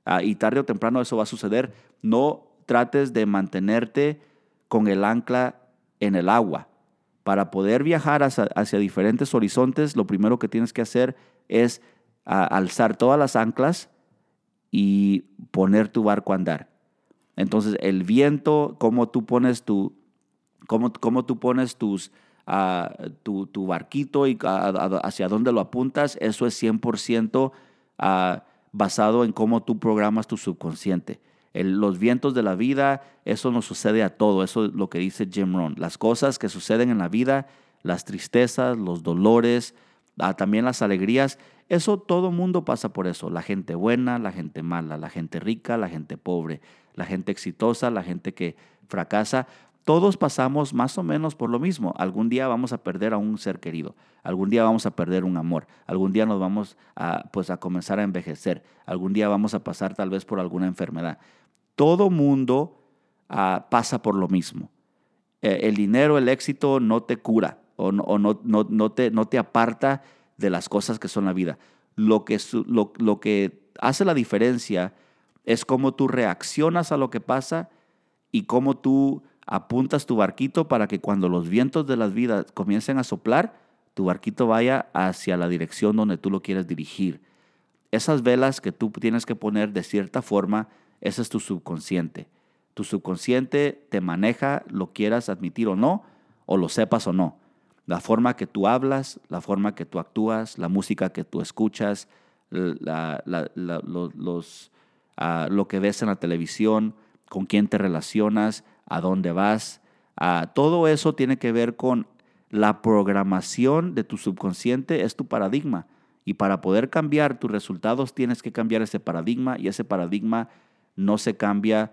Ah, 0.05 0.23
y 0.23 0.35
tarde 0.35 0.61
o 0.61 0.65
temprano 0.65 1.01
eso 1.01 1.17
va 1.17 1.25
a 1.25 1.27
suceder. 1.27 1.73
No 2.03 2.47
trates 2.67 3.13
de 3.13 3.27
mantenerte 3.27 4.21
con 4.69 4.89
el 4.89 5.05
ancla 5.05 5.57
en 6.01 6.15
el 6.15 6.29
agua. 6.29 6.69
Para 7.23 7.51
poder 7.51 7.83
viajar 7.83 8.23
hacia, 8.23 8.79
diferentes 8.79 9.35
horizontes, 9.35 9.97
lo 9.97 10.07
primero 10.07 10.39
que 10.39 10.49
tienes 10.49 10.73
que 10.73 10.83
hacer 10.83 11.17
es 11.49 11.83
ah, 12.25 12.45
alzar 12.45 12.97
todas 12.97 13.19
las 13.19 13.35
anclas 13.35 13.89
y 14.71 15.23
poner 15.51 15.89
tu 15.89 16.05
barco 16.05 16.33
a 16.33 16.37
andar. 16.37 16.69
Entonces, 17.35 17.77
el 17.81 18.05
viento, 18.05 18.77
cómo 18.79 19.09
tú 19.09 19.27
pones 19.27 19.65
tu, 19.65 19.95
cómo, 20.67 20.93
cómo 20.93 21.25
tú 21.25 21.39
pones 21.39 21.77
tus, 21.77 22.13
tu, 23.23 23.47
tu, 23.47 23.67
barquito 23.67 24.27
y 24.27 24.39
hacia 24.41 25.29
dónde 25.29 25.53
lo 25.53 25.61
apuntas, 25.61 26.17
eso 26.21 26.47
es 26.47 26.63
100% 26.63 27.53
ah, 27.99 28.45
basado 28.73 29.25
en 29.25 29.33
cómo 29.33 29.63
tú 29.63 29.79
programas 29.79 30.27
tu 30.27 30.37
subconsciente. 30.37 31.21
los 31.55 31.99
vientos 31.99 32.35
de 32.35 32.43
la 32.43 32.55
vida, 32.55 33.03
eso 33.25 33.51
nos 33.51 33.65
sucede 33.65 34.03
a 34.03 34.17
todo, 34.17 34.45
eso 34.45 34.67
es 34.67 34.73
lo 34.75 34.89
que 34.89 34.99
dice 34.99 35.29
Jim 35.31 35.55
Rohn. 35.55 35.75
Las 35.77 35.99
cosas 35.99 36.39
que 36.39 36.49
suceden 36.49 36.91
en 36.91 36.99
la 36.99 37.09
vida, 37.09 37.49
las 37.83 38.05
tristezas, 38.05 38.77
los 38.77 39.03
dolores, 39.03 39.75
ah, 40.19 40.35
también 40.35 40.65
las 40.65 40.83
alegrías, 40.83 41.39
eso 41.69 41.99
todo 41.99 42.31
mundo 42.31 42.65
pasa 42.65 42.93
por 42.93 43.07
eso. 43.07 43.29
La 43.29 43.43
gente 43.43 43.75
buena, 43.75 44.19
la 44.19 44.31
gente 44.31 44.63
mala, 44.63 44.97
la 44.97 45.11
gente 45.11 45.41
rica, 45.41 45.77
la 45.77 45.89
gente 45.89 46.17
pobre, 46.17 46.61
la 46.95 47.05
gente 47.05 47.33
exitosa, 47.33 47.91
la 47.91 48.05
gente 48.05 48.35
que 48.35 48.57
fracasa. 48.89 49.49
Todos 49.87 50.17
pasamos 50.17 50.75
más 50.75 50.99
o 50.99 51.05
menos 51.05 51.37
por 51.37 51.49
lo 51.49 51.61
mismo. 51.61 51.95
Algún 51.97 52.29
día 52.29 52.49
vamos 52.49 52.73
a 52.73 52.83
perder 52.83 53.15
a 53.15 53.19
un 53.19 53.39
ser 53.39 53.61
querido, 53.61 53.95
algún 54.25 54.51
día 54.51 54.65
vamos 54.65 54.85
a 54.85 54.97
perder 54.97 55.23
un 55.23 55.37
amor, 55.37 55.69
algún 55.87 56.13
día 56.13 56.27
nos 56.27 56.41
vamos 56.41 56.77
a, 56.97 57.31
pues, 57.31 57.51
a 57.51 57.59
comenzar 57.59 58.01
a 58.01 58.03
envejecer, 58.03 58.65
algún 58.85 59.13
día 59.13 59.29
vamos 59.29 59.55
a 59.55 59.63
pasar 59.63 59.95
tal 59.95 60.11
vez 60.11 60.25
por 60.25 60.41
alguna 60.41 60.67
enfermedad. 60.67 61.19
Todo 61.77 62.11
mundo 62.11 62.83
ah, 63.29 63.69
pasa 63.71 64.03
por 64.03 64.17
lo 64.17 64.27
mismo. 64.27 64.71
Eh, 65.41 65.61
el 65.63 65.77
dinero, 65.77 66.19
el 66.19 66.29
éxito 66.29 66.81
no 66.81 67.05
te 67.05 67.19
cura 67.19 67.59
o, 67.77 67.93
no, 67.93 68.19
no, 68.19 68.67
no, 68.69 68.91
te, 68.91 69.13
no 69.13 69.29
te 69.29 69.39
aparta 69.39 70.03
de 70.37 70.51
las 70.51 70.69
cosas 70.69 70.99
que 70.99 71.07
son 71.07 71.27
la 71.27 71.33
vida. 71.33 71.59
Lo 71.95 72.25
que, 72.25 72.41
lo 72.67 73.21
que 73.21 73.71
hace 73.79 74.05
la 74.05 74.15
diferencia 74.15 74.95
es 75.45 75.65
cómo 75.65 75.95
tú 75.95 76.09
reaccionas 76.09 76.91
a 76.91 76.97
lo 76.97 77.09
que 77.09 77.21
pasa 77.21 77.71
y 78.33 78.47
cómo 78.47 78.77
tú 78.77 79.23
apuntas 79.47 80.07
tu 80.07 80.17
barquito 80.17 80.69
para 80.69 80.89
que 80.89 81.01
cuando 81.01 81.29
los 81.29 81.49
vientos 81.49 81.87
de 81.87 81.97
las 81.97 82.13
vidas 82.13 82.47
comiencen 82.53 82.99
a 82.99 83.05
soplar, 83.05 83.59
tu 83.95 84.05
barquito 84.05 84.47
vaya 84.47 84.89
hacia 84.93 85.37
la 85.37 85.49
dirección 85.49 85.97
donde 85.97 86.19
tú 86.19 86.31
lo 86.31 86.43
quieres 86.43 86.67
dirigir. 86.67 87.21
Esas 87.93 88.23
velas 88.23 88.61
que 88.61 88.73
tú 88.73 88.91
tienes 88.91 89.25
que 89.25 89.37
poner 89.37 89.73
de 89.73 89.83
cierta 89.83 90.21
forma, 90.21 90.69
ese 91.01 91.23
es 91.23 91.29
tu 91.29 91.41
subconsciente. 91.41 92.29
Tu 92.75 92.85
subconsciente 92.85 93.87
te 93.89 94.03
maneja, 94.03 94.65
lo 94.69 94.93
quieras 94.93 95.29
admitir 95.29 95.69
o 95.69 95.77
no, 95.77 96.03
o 96.45 96.57
lo 96.57 96.69
sepas 96.69 97.07
o 97.07 97.13
no. 97.13 97.39
La 97.87 98.01
forma 98.01 98.37
que 98.37 98.47
tú 98.47 98.67
hablas, 98.67 99.21
la 99.29 99.41
forma 99.41 99.75
que 99.75 99.87
tú 99.87 99.99
actúas, 99.99 100.59
la 100.59 100.69
música 100.69 101.11
que 101.11 101.25
tú 101.25 101.41
escuchas, 101.41 102.09
los, 102.51 102.83
ah, 105.17 105.49
lo 105.51 105.69
que 105.69 105.79
ves 105.79 106.03
en 106.03 106.09
la 106.09 106.17
televisión, 106.17 106.95
con 107.29 107.47
quién 107.47 107.69
te 107.69 107.79
relacionas, 107.79 108.65
a 108.87 109.01
dónde 109.01 109.33
vas. 109.33 109.81
todo 110.55 110.89
eso 110.89 111.15
tiene 111.15 111.39
que 111.39 111.53
ver 111.53 111.77
con 111.77 112.07
la 112.51 112.81
programación 112.81 113.95
de 113.95 114.05
tu 114.05 114.17
subconsciente, 114.17 115.03
es 115.03 115.17
tu 115.17 115.27
paradigma. 115.27 115.87
Y 116.25 116.35
para 116.35 116.61
poder 116.61 116.91
cambiar 116.91 117.39
tus 117.39 117.51
resultados 117.51 118.15
tienes 118.15 118.43
que 118.43 118.53
cambiar 118.53 118.83
ese 118.83 118.99
paradigma 118.99 119.57
y 119.59 119.69
ese 119.69 119.85
paradigma 119.85 120.49
no 120.97 121.19
se 121.19 121.37
cambia 121.37 121.93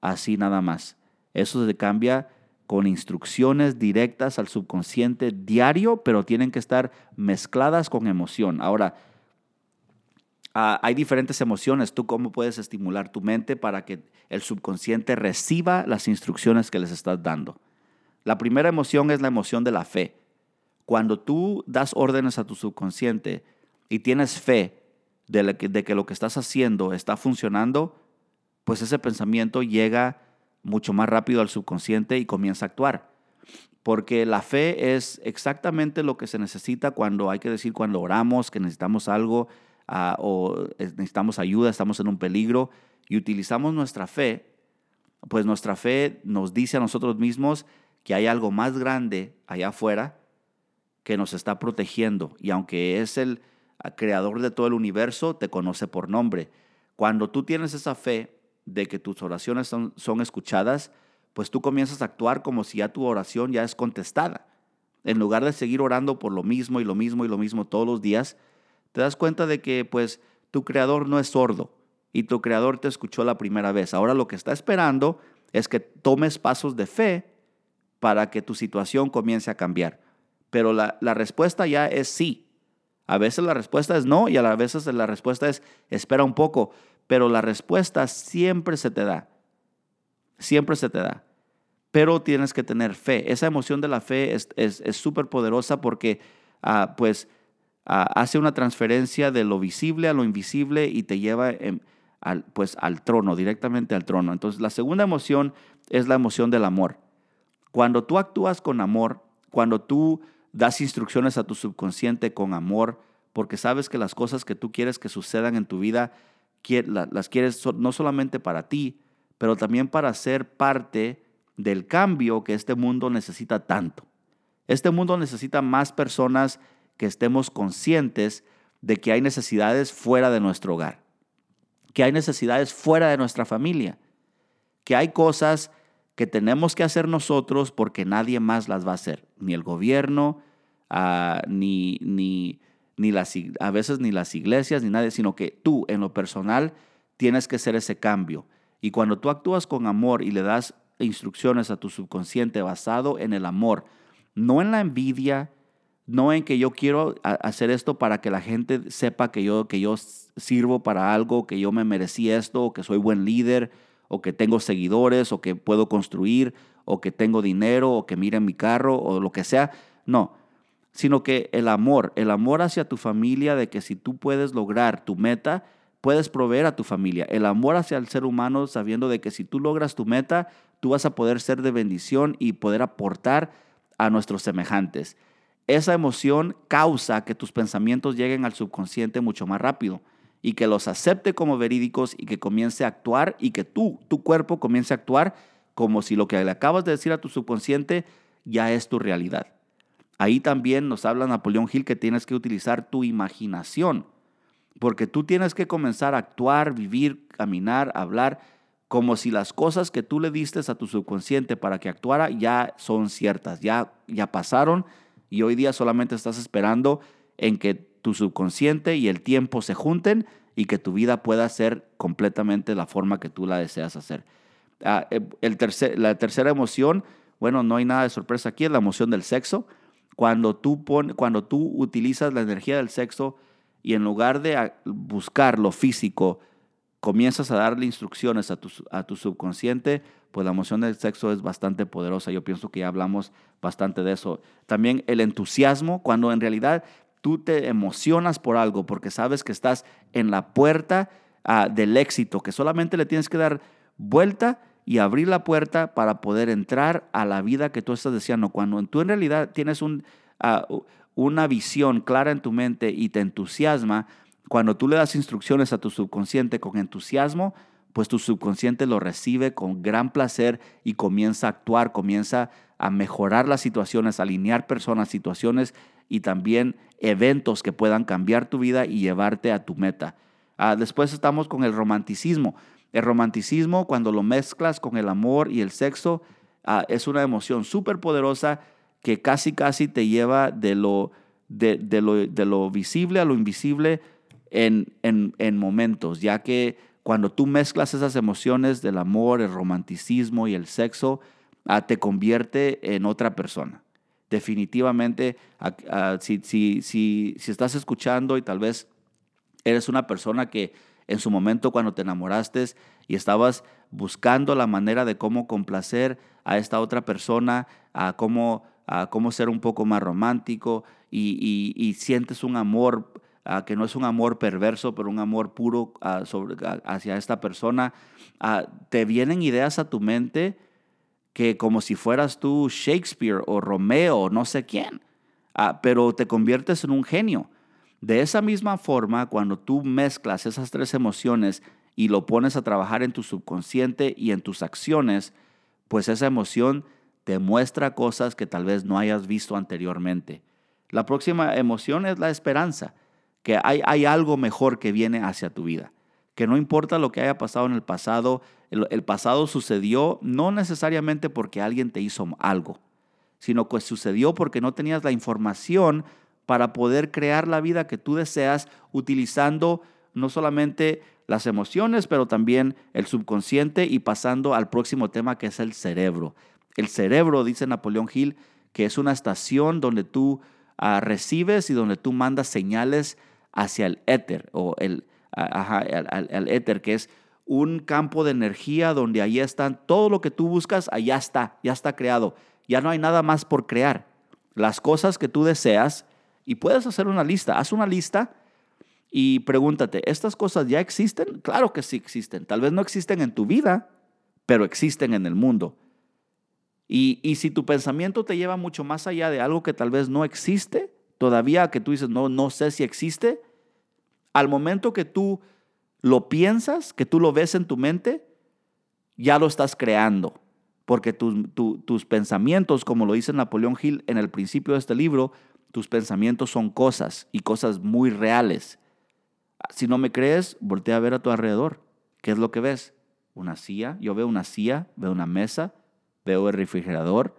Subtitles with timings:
[0.00, 0.96] así nada más.
[1.32, 2.28] Eso se cambia
[2.66, 8.60] con instrucciones directas al subconsciente diario, pero tienen que estar mezcladas con emoción.
[8.60, 8.94] Ahora,
[10.54, 11.92] Ah, hay diferentes emociones.
[11.92, 16.92] Tú cómo puedes estimular tu mente para que el subconsciente reciba las instrucciones que les
[16.92, 17.60] estás dando.
[18.22, 20.16] La primera emoción es la emoción de la fe.
[20.86, 23.44] Cuando tú das órdenes a tu subconsciente
[23.88, 24.82] y tienes fe
[25.26, 28.00] de, que, de que lo que estás haciendo está funcionando,
[28.62, 30.22] pues ese pensamiento llega
[30.62, 33.10] mucho más rápido al subconsciente y comienza a actuar.
[33.82, 38.50] Porque la fe es exactamente lo que se necesita cuando hay que decir, cuando oramos,
[38.50, 39.48] que necesitamos algo,
[39.86, 42.70] Ah, o necesitamos ayuda, estamos en un peligro
[43.08, 44.46] y utilizamos nuestra fe,
[45.28, 47.66] pues nuestra fe nos dice a nosotros mismos
[48.02, 50.18] que hay algo más grande allá afuera
[51.02, 53.42] que nos está protegiendo y aunque es el
[53.96, 56.50] creador de todo el universo, te conoce por nombre.
[56.96, 60.90] Cuando tú tienes esa fe de que tus oraciones son, son escuchadas,
[61.34, 64.46] pues tú comienzas a actuar como si ya tu oración ya es contestada.
[65.02, 67.86] En lugar de seguir orando por lo mismo y lo mismo y lo mismo todos
[67.86, 68.38] los días,
[68.94, 70.20] te das cuenta de que pues
[70.52, 71.74] tu creador no es sordo
[72.12, 73.92] y tu creador te escuchó la primera vez.
[73.92, 75.18] Ahora lo que está esperando
[75.52, 77.34] es que tomes pasos de fe
[77.98, 80.00] para que tu situación comience a cambiar.
[80.50, 82.46] Pero la, respuesta ya es sí.
[83.08, 86.70] A veces la respuesta es no y a veces la respuesta es espera un poco.
[87.08, 89.28] Pero la respuesta siempre se te da.
[90.38, 91.24] Siempre se te da.
[91.90, 93.32] Pero tienes que tener fe.
[93.32, 96.20] Esa emoción de la fe es súper poderosa porque,
[96.62, 97.26] ah, pues,
[97.84, 101.52] hace una transferencia de lo visible a lo invisible y te lleva
[102.20, 104.32] al, pues, al trono, directamente al trono.
[104.32, 105.52] Entonces, la segunda emoción
[105.90, 106.98] es la emoción del amor.
[107.70, 113.00] Cuando tú actúas con amor, cuando tú das instrucciones a tu subconsciente con amor,
[113.32, 116.12] porque sabes que las cosas que tú quieres que sucedan en tu vida,
[116.66, 119.00] las quieres no solamente para ti,
[119.36, 121.22] pero también para ser parte
[121.56, 124.06] del cambio que este mundo necesita tanto.
[124.66, 126.60] Este mundo necesita más personas
[126.96, 128.44] que estemos conscientes
[128.80, 131.00] de que hay necesidades fuera de nuestro hogar,
[131.92, 133.98] que hay necesidades fuera de nuestra familia,
[134.84, 135.70] que hay cosas
[136.14, 140.42] que tenemos que hacer nosotros porque nadie más las va a hacer, ni el gobierno,
[140.90, 142.60] ah, ni, ni,
[142.96, 146.74] ni las, a veces ni las iglesias, ni nadie, sino que tú en lo personal
[147.16, 148.46] tienes que hacer ese cambio.
[148.80, 153.32] Y cuando tú actúas con amor y le das instrucciones a tu subconsciente basado en
[153.32, 153.86] el amor,
[154.34, 155.50] no en la envidia,
[156.06, 159.80] no en que yo quiero hacer esto para que la gente sepa que yo, que
[159.80, 163.70] yo sirvo para algo, que yo me merecí esto, que soy buen líder,
[164.08, 168.44] o que tengo seguidores, o que puedo construir, o que tengo dinero, o que miren
[168.44, 169.70] mi carro, o lo que sea.
[170.04, 170.32] No,
[170.92, 175.04] sino que el amor, el amor hacia tu familia, de que si tú puedes lograr
[175.04, 175.64] tu meta,
[176.02, 177.24] puedes proveer a tu familia.
[177.30, 180.48] El amor hacia el ser humano, sabiendo de que si tú logras tu meta,
[180.80, 183.52] tú vas a poder ser de bendición y poder aportar
[183.96, 185.16] a nuestros semejantes.
[185.66, 190.02] Esa emoción causa que tus pensamientos lleguen al subconsciente mucho más rápido
[190.42, 194.22] y que los acepte como verídicos y que comience a actuar y que tú, tu
[194.22, 195.34] cuerpo, comience a actuar
[195.74, 198.04] como si lo que le acabas de decir a tu subconsciente
[198.44, 199.46] ya es tu realidad.
[200.18, 204.06] Ahí también nos habla Napoleón Hill que tienes que utilizar tu imaginación,
[204.78, 208.40] porque tú tienes que comenzar a actuar, vivir, caminar, hablar
[208.86, 212.74] como si las cosas que tú le diste a tu subconsciente para que actuara ya
[212.76, 214.84] son ciertas, ya, ya pasaron
[215.34, 217.00] y hoy día solamente estás esperando
[217.38, 221.88] en que tu subconsciente y el tiempo se junten y que tu vida pueda ser
[221.96, 224.24] completamente la forma que tú la deseas hacer.
[224.84, 225.20] Ah, eh,
[225.96, 227.02] la tercera emoción,
[227.40, 229.66] bueno, no hay nada de sorpresa aquí, es la emoción del sexo.
[230.14, 230.84] Cuando tú,
[231.16, 233.36] cuando tú utilizas la energía del sexo
[233.82, 236.38] y en lugar de buscar lo físico,
[237.00, 241.42] comienzas a darle instrucciones a tu, a tu subconsciente, pues la emoción del sexo es
[241.42, 242.32] bastante poderosa.
[242.32, 243.30] Yo pienso que ya hablamos
[243.62, 244.40] bastante de eso.
[244.66, 246.82] También el entusiasmo, cuando en realidad
[247.20, 251.08] tú te emocionas por algo porque sabes que estás en la puerta
[251.44, 253.60] ah, del éxito, que solamente le tienes que dar
[253.96, 258.48] vuelta y abrir la puerta para poder entrar a la vida que tú estás deseando.
[258.48, 260.02] Cuando tú en realidad tienes un,
[260.40, 260.66] ah,
[261.14, 264.08] una visión clara en tu mente y te entusiasma,
[264.48, 267.54] cuando tú le das instrucciones a tu subconsciente con entusiasmo,
[267.94, 273.48] pues tu subconsciente lo recibe con gran placer y comienza a actuar, comienza a mejorar
[273.48, 275.74] las situaciones, alinear personas, situaciones
[276.10, 280.16] y también eventos que puedan cambiar tu vida y llevarte a tu meta.
[280.58, 282.56] Ah, después estamos con el romanticismo.
[282.92, 286.20] El romanticismo, cuando lo mezclas con el amor y el sexo,
[286.64, 288.60] ah, es una emoción súper poderosa
[289.02, 291.12] que casi, casi te lleva de lo,
[291.48, 294.00] de, lo, de lo visible a lo invisible
[294.50, 300.66] en, momentos, ya que cuando tú mezclas esas emociones del amor, el romanticismo y el
[300.66, 301.20] sexo,
[301.66, 303.82] ah, te convierte en otra persona.
[304.30, 308.88] Definitivamente, ah, ah, si, si, si, si estás escuchando y tal vez
[309.64, 310.72] eres una persona que
[311.06, 312.64] en su momento cuando te enamoraste
[313.06, 319.10] y estabas buscando la manera de cómo complacer a esta otra persona, a cómo, a
[319.10, 323.12] cómo ser un poco más romántico y, y sientes un amor
[323.66, 325.92] que no es un amor perverso, pero un amor puro
[326.24, 327.92] sobre, hacia esta persona,
[328.88, 330.58] te vienen ideas a tu mente
[331.34, 335.02] que como si fueras tú Shakespeare o Romeo o no sé quién,
[335.82, 337.50] pero te conviertes en un genio.
[338.00, 341.62] De esa misma forma, cuando tú mezclas esas tres emociones
[341.96, 345.32] y lo pones a trabajar en tu subconsciente y en tus acciones,
[345.88, 346.84] pues esa emoción
[347.24, 350.42] te muestra cosas que tal vez no hayas visto anteriormente.
[350.90, 352.94] La próxima emoción es la esperanza
[353.44, 355.92] que hay, hay algo mejor que viene hacia tu vida,
[356.34, 361.30] que no importa lo que haya pasado en el pasado, el, pasado sucedió no necesariamente
[361.30, 362.80] porque alguien te hizo algo,
[363.38, 366.04] sino que sucedió porque no tenías la información
[366.46, 369.82] para poder crear la vida que tú deseas utilizando
[370.14, 375.60] no solamente las emociones, pero también el subconsciente y pasando al próximo tema que es
[375.60, 376.34] el cerebro.
[376.76, 378.36] El cerebro, dice Napoleón Hill,
[378.72, 380.40] que es una estación donde tú
[380.76, 383.18] ah, recibes y donde tú mandas señales
[383.54, 385.04] hacia el éter o el,
[386.48, 387.08] éter, que es
[387.46, 391.72] un campo de energía donde ahí están todo lo que tú buscas, allá está, ya
[391.72, 392.34] está creado.
[392.68, 394.06] Ya no hay nada más por crear.
[394.54, 396.06] Las cosas que tú deseas
[396.46, 397.58] Y puedes hacer una lista.
[397.58, 398.34] Haz una lista
[399.16, 401.40] y pregúntate, ¿estas cosas ya existen?
[401.40, 402.46] Claro que sí existen.
[402.46, 403.88] Tal vez no existen en tu vida,
[404.44, 405.78] pero existen en el mundo.
[406.88, 410.08] Y, y si tu pensamiento te lleva mucho más allá de algo que tal vez
[410.08, 410.92] no existe,
[411.24, 413.40] todavía que tú dices, no, no sé si existe,
[414.34, 415.40] al momento que tú
[416.02, 418.28] lo piensas, que tú lo ves en tu mente,
[419.16, 420.34] ya lo estás creando.
[420.84, 425.32] Porque tus pensamientos, como lo dice Napoleón Hill en el principio de este libro,
[425.72, 428.78] tus pensamientos son cosas y cosas muy reales.
[429.70, 431.80] Si no me crees, voltea a ver a tu alrededor.
[432.20, 432.92] ¿Qué es lo que ves?
[433.32, 433.96] Una silla.
[433.98, 435.72] Yo veo una silla, veo una mesa,
[436.26, 437.34] veo el refrigerador,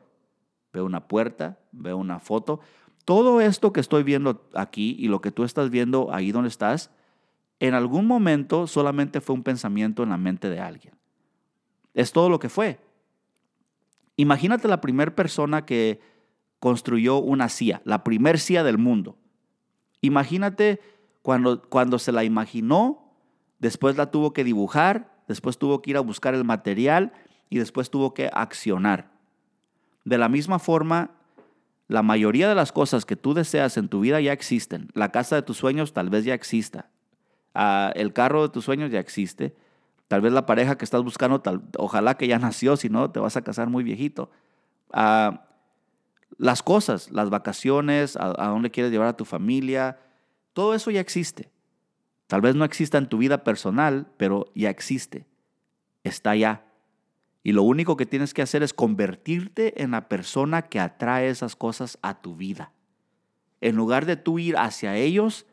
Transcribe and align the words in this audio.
veo 0.74 0.86
una 0.86 1.08
puerta, 1.08 1.60
veo 1.72 1.98
una 1.98 2.20
foto. 2.20 2.62
Todo 3.06 3.40
esto 3.40 3.72
que 3.72 3.80
estoy 3.80 4.04
viendo 4.04 4.50
aquí 4.56 4.96
y 5.00 5.08
lo 5.08 5.22
que 5.22 5.32
tú 5.32 5.44
estás 5.44 5.70
viendo 5.70 6.12
ahí 6.12 6.32
donde 6.32 6.50
estás, 6.50 6.90
en 7.60 7.76
algún 7.76 8.08
momento 8.08 8.68
solamente 8.68 9.22
fue 9.22 9.36
un 9.36 9.44
pensamiento 9.44 10.04
en 10.04 10.10
la 10.10 10.18
mente 10.18 10.50
de 10.50 10.60
alguien. 10.60 10.96
Es 11.94 12.12
todo 12.12 12.30
lo 12.30 12.40
que 12.40 12.50
fue. 12.50 12.80
Imagínate 14.18 14.68
la 14.68 14.82
primera 14.82 15.16
persona 15.16 15.66
que 15.66 16.02
construyó 16.60 17.18
una 17.18 17.48
CIA, 17.48 17.82
la 17.86 18.04
primer 18.04 18.40
CIA 18.40 18.64
del 18.64 18.78
mundo. 18.78 19.18
Imagínate 20.02 20.80
cuando, 21.22 21.62
cuando 21.62 22.00
se 22.00 22.12
la 22.12 22.24
imaginó, 22.24 23.14
después 23.60 23.98
la 23.98 24.10
tuvo 24.10 24.34
que 24.34 24.44
dibujar, 24.44 25.16
después 25.28 25.58
tuvo 25.58 25.82
que 25.82 25.92
ir 25.92 25.98
a 25.98 26.02
buscar 26.02 26.34
el 26.34 26.44
material 26.44 27.14
y 27.50 27.60
después 27.60 27.90
tuvo 27.90 28.14
que 28.14 28.30
accionar. 28.34 29.12
De 30.06 30.18
la 30.18 30.30
misma 30.30 30.60
forma, 30.60 31.12
la 31.88 32.02
mayoría 32.02 32.50
de 32.50 32.56
las 32.56 32.72
cosas 32.72 33.06
que 33.06 33.16
tú 33.16 33.34
deseas 33.34 33.78
en 33.78 33.90
tu 33.90 34.00
vida 34.00 34.20
ya 34.20 34.34
existen. 34.34 34.90
La 34.94 35.12
casa 35.12 35.36
de 35.36 35.42
tus 35.44 35.58
sueños 35.58 35.94
tal 35.94 36.10
vez 36.10 36.26
ya 36.26 36.34
exista. 36.34 36.90
Ah, 37.54 37.92
el 37.96 38.12
carro 38.14 38.44
de 38.44 38.50
tus 38.50 38.66
sueños 38.66 38.92
ya 38.92 39.00
existe. 39.00 39.56
Tal 40.08 40.22
vez 40.22 40.34
la 40.34 40.46
pareja 40.46 40.78
que 40.78 40.86
estás 40.86 41.04
buscando, 41.04 41.42
tal, 41.42 41.62
ojalá 41.78 42.16
que 42.18 42.28
ya 42.28 42.40
nació, 42.40 42.76
si 42.78 42.90
no, 42.90 43.12
te 43.12 43.20
vas 43.20 43.38
a 43.38 43.44
casar 43.44 43.70
muy 43.70 43.84
viejito. 43.84 44.32
Ah, 44.92 45.46
las 46.38 46.64
cosas, 46.64 47.12
las 47.12 47.30
vacaciones, 47.30 48.18
a, 48.18 48.34
a 48.38 48.48
dónde 48.50 48.72
quieres 48.72 48.92
llevar 48.92 49.08
a 49.08 49.18
tu 49.18 49.26
familia, 49.26 50.00
todo 50.54 50.74
eso 50.74 50.90
ya 50.90 51.00
existe. 51.00 51.52
Tal 52.28 52.42
vez 52.42 52.56
no 52.56 52.66
exista 52.66 52.98
en 52.98 53.08
tu 53.08 53.20
vida 53.20 53.44
personal, 53.44 54.08
pero 54.18 54.52
ya 54.56 54.70
existe. 54.70 55.28
Está 56.04 56.36
ya. 56.36 56.66
Y 57.46 57.52
lo 57.52 57.62
único 57.62 57.96
que 57.96 58.08
tienes 58.08 58.34
que 58.34 58.42
hacer 58.42 58.64
es 58.64 58.74
convertirte 58.74 59.84
en 59.84 59.92
la 59.92 60.10
persona 60.10 60.64
que 60.64 60.80
atrae 60.80 61.30
esas 61.30 61.56
cosas 61.56 62.00
a 62.02 62.20
tu 62.20 62.36
vida. 62.36 62.72
En 63.62 63.76
lugar 63.76 64.08
de 64.08 64.16
tú 64.16 64.40
ir 64.40 64.58
hacia 64.58 64.96
ellos, 64.96 65.46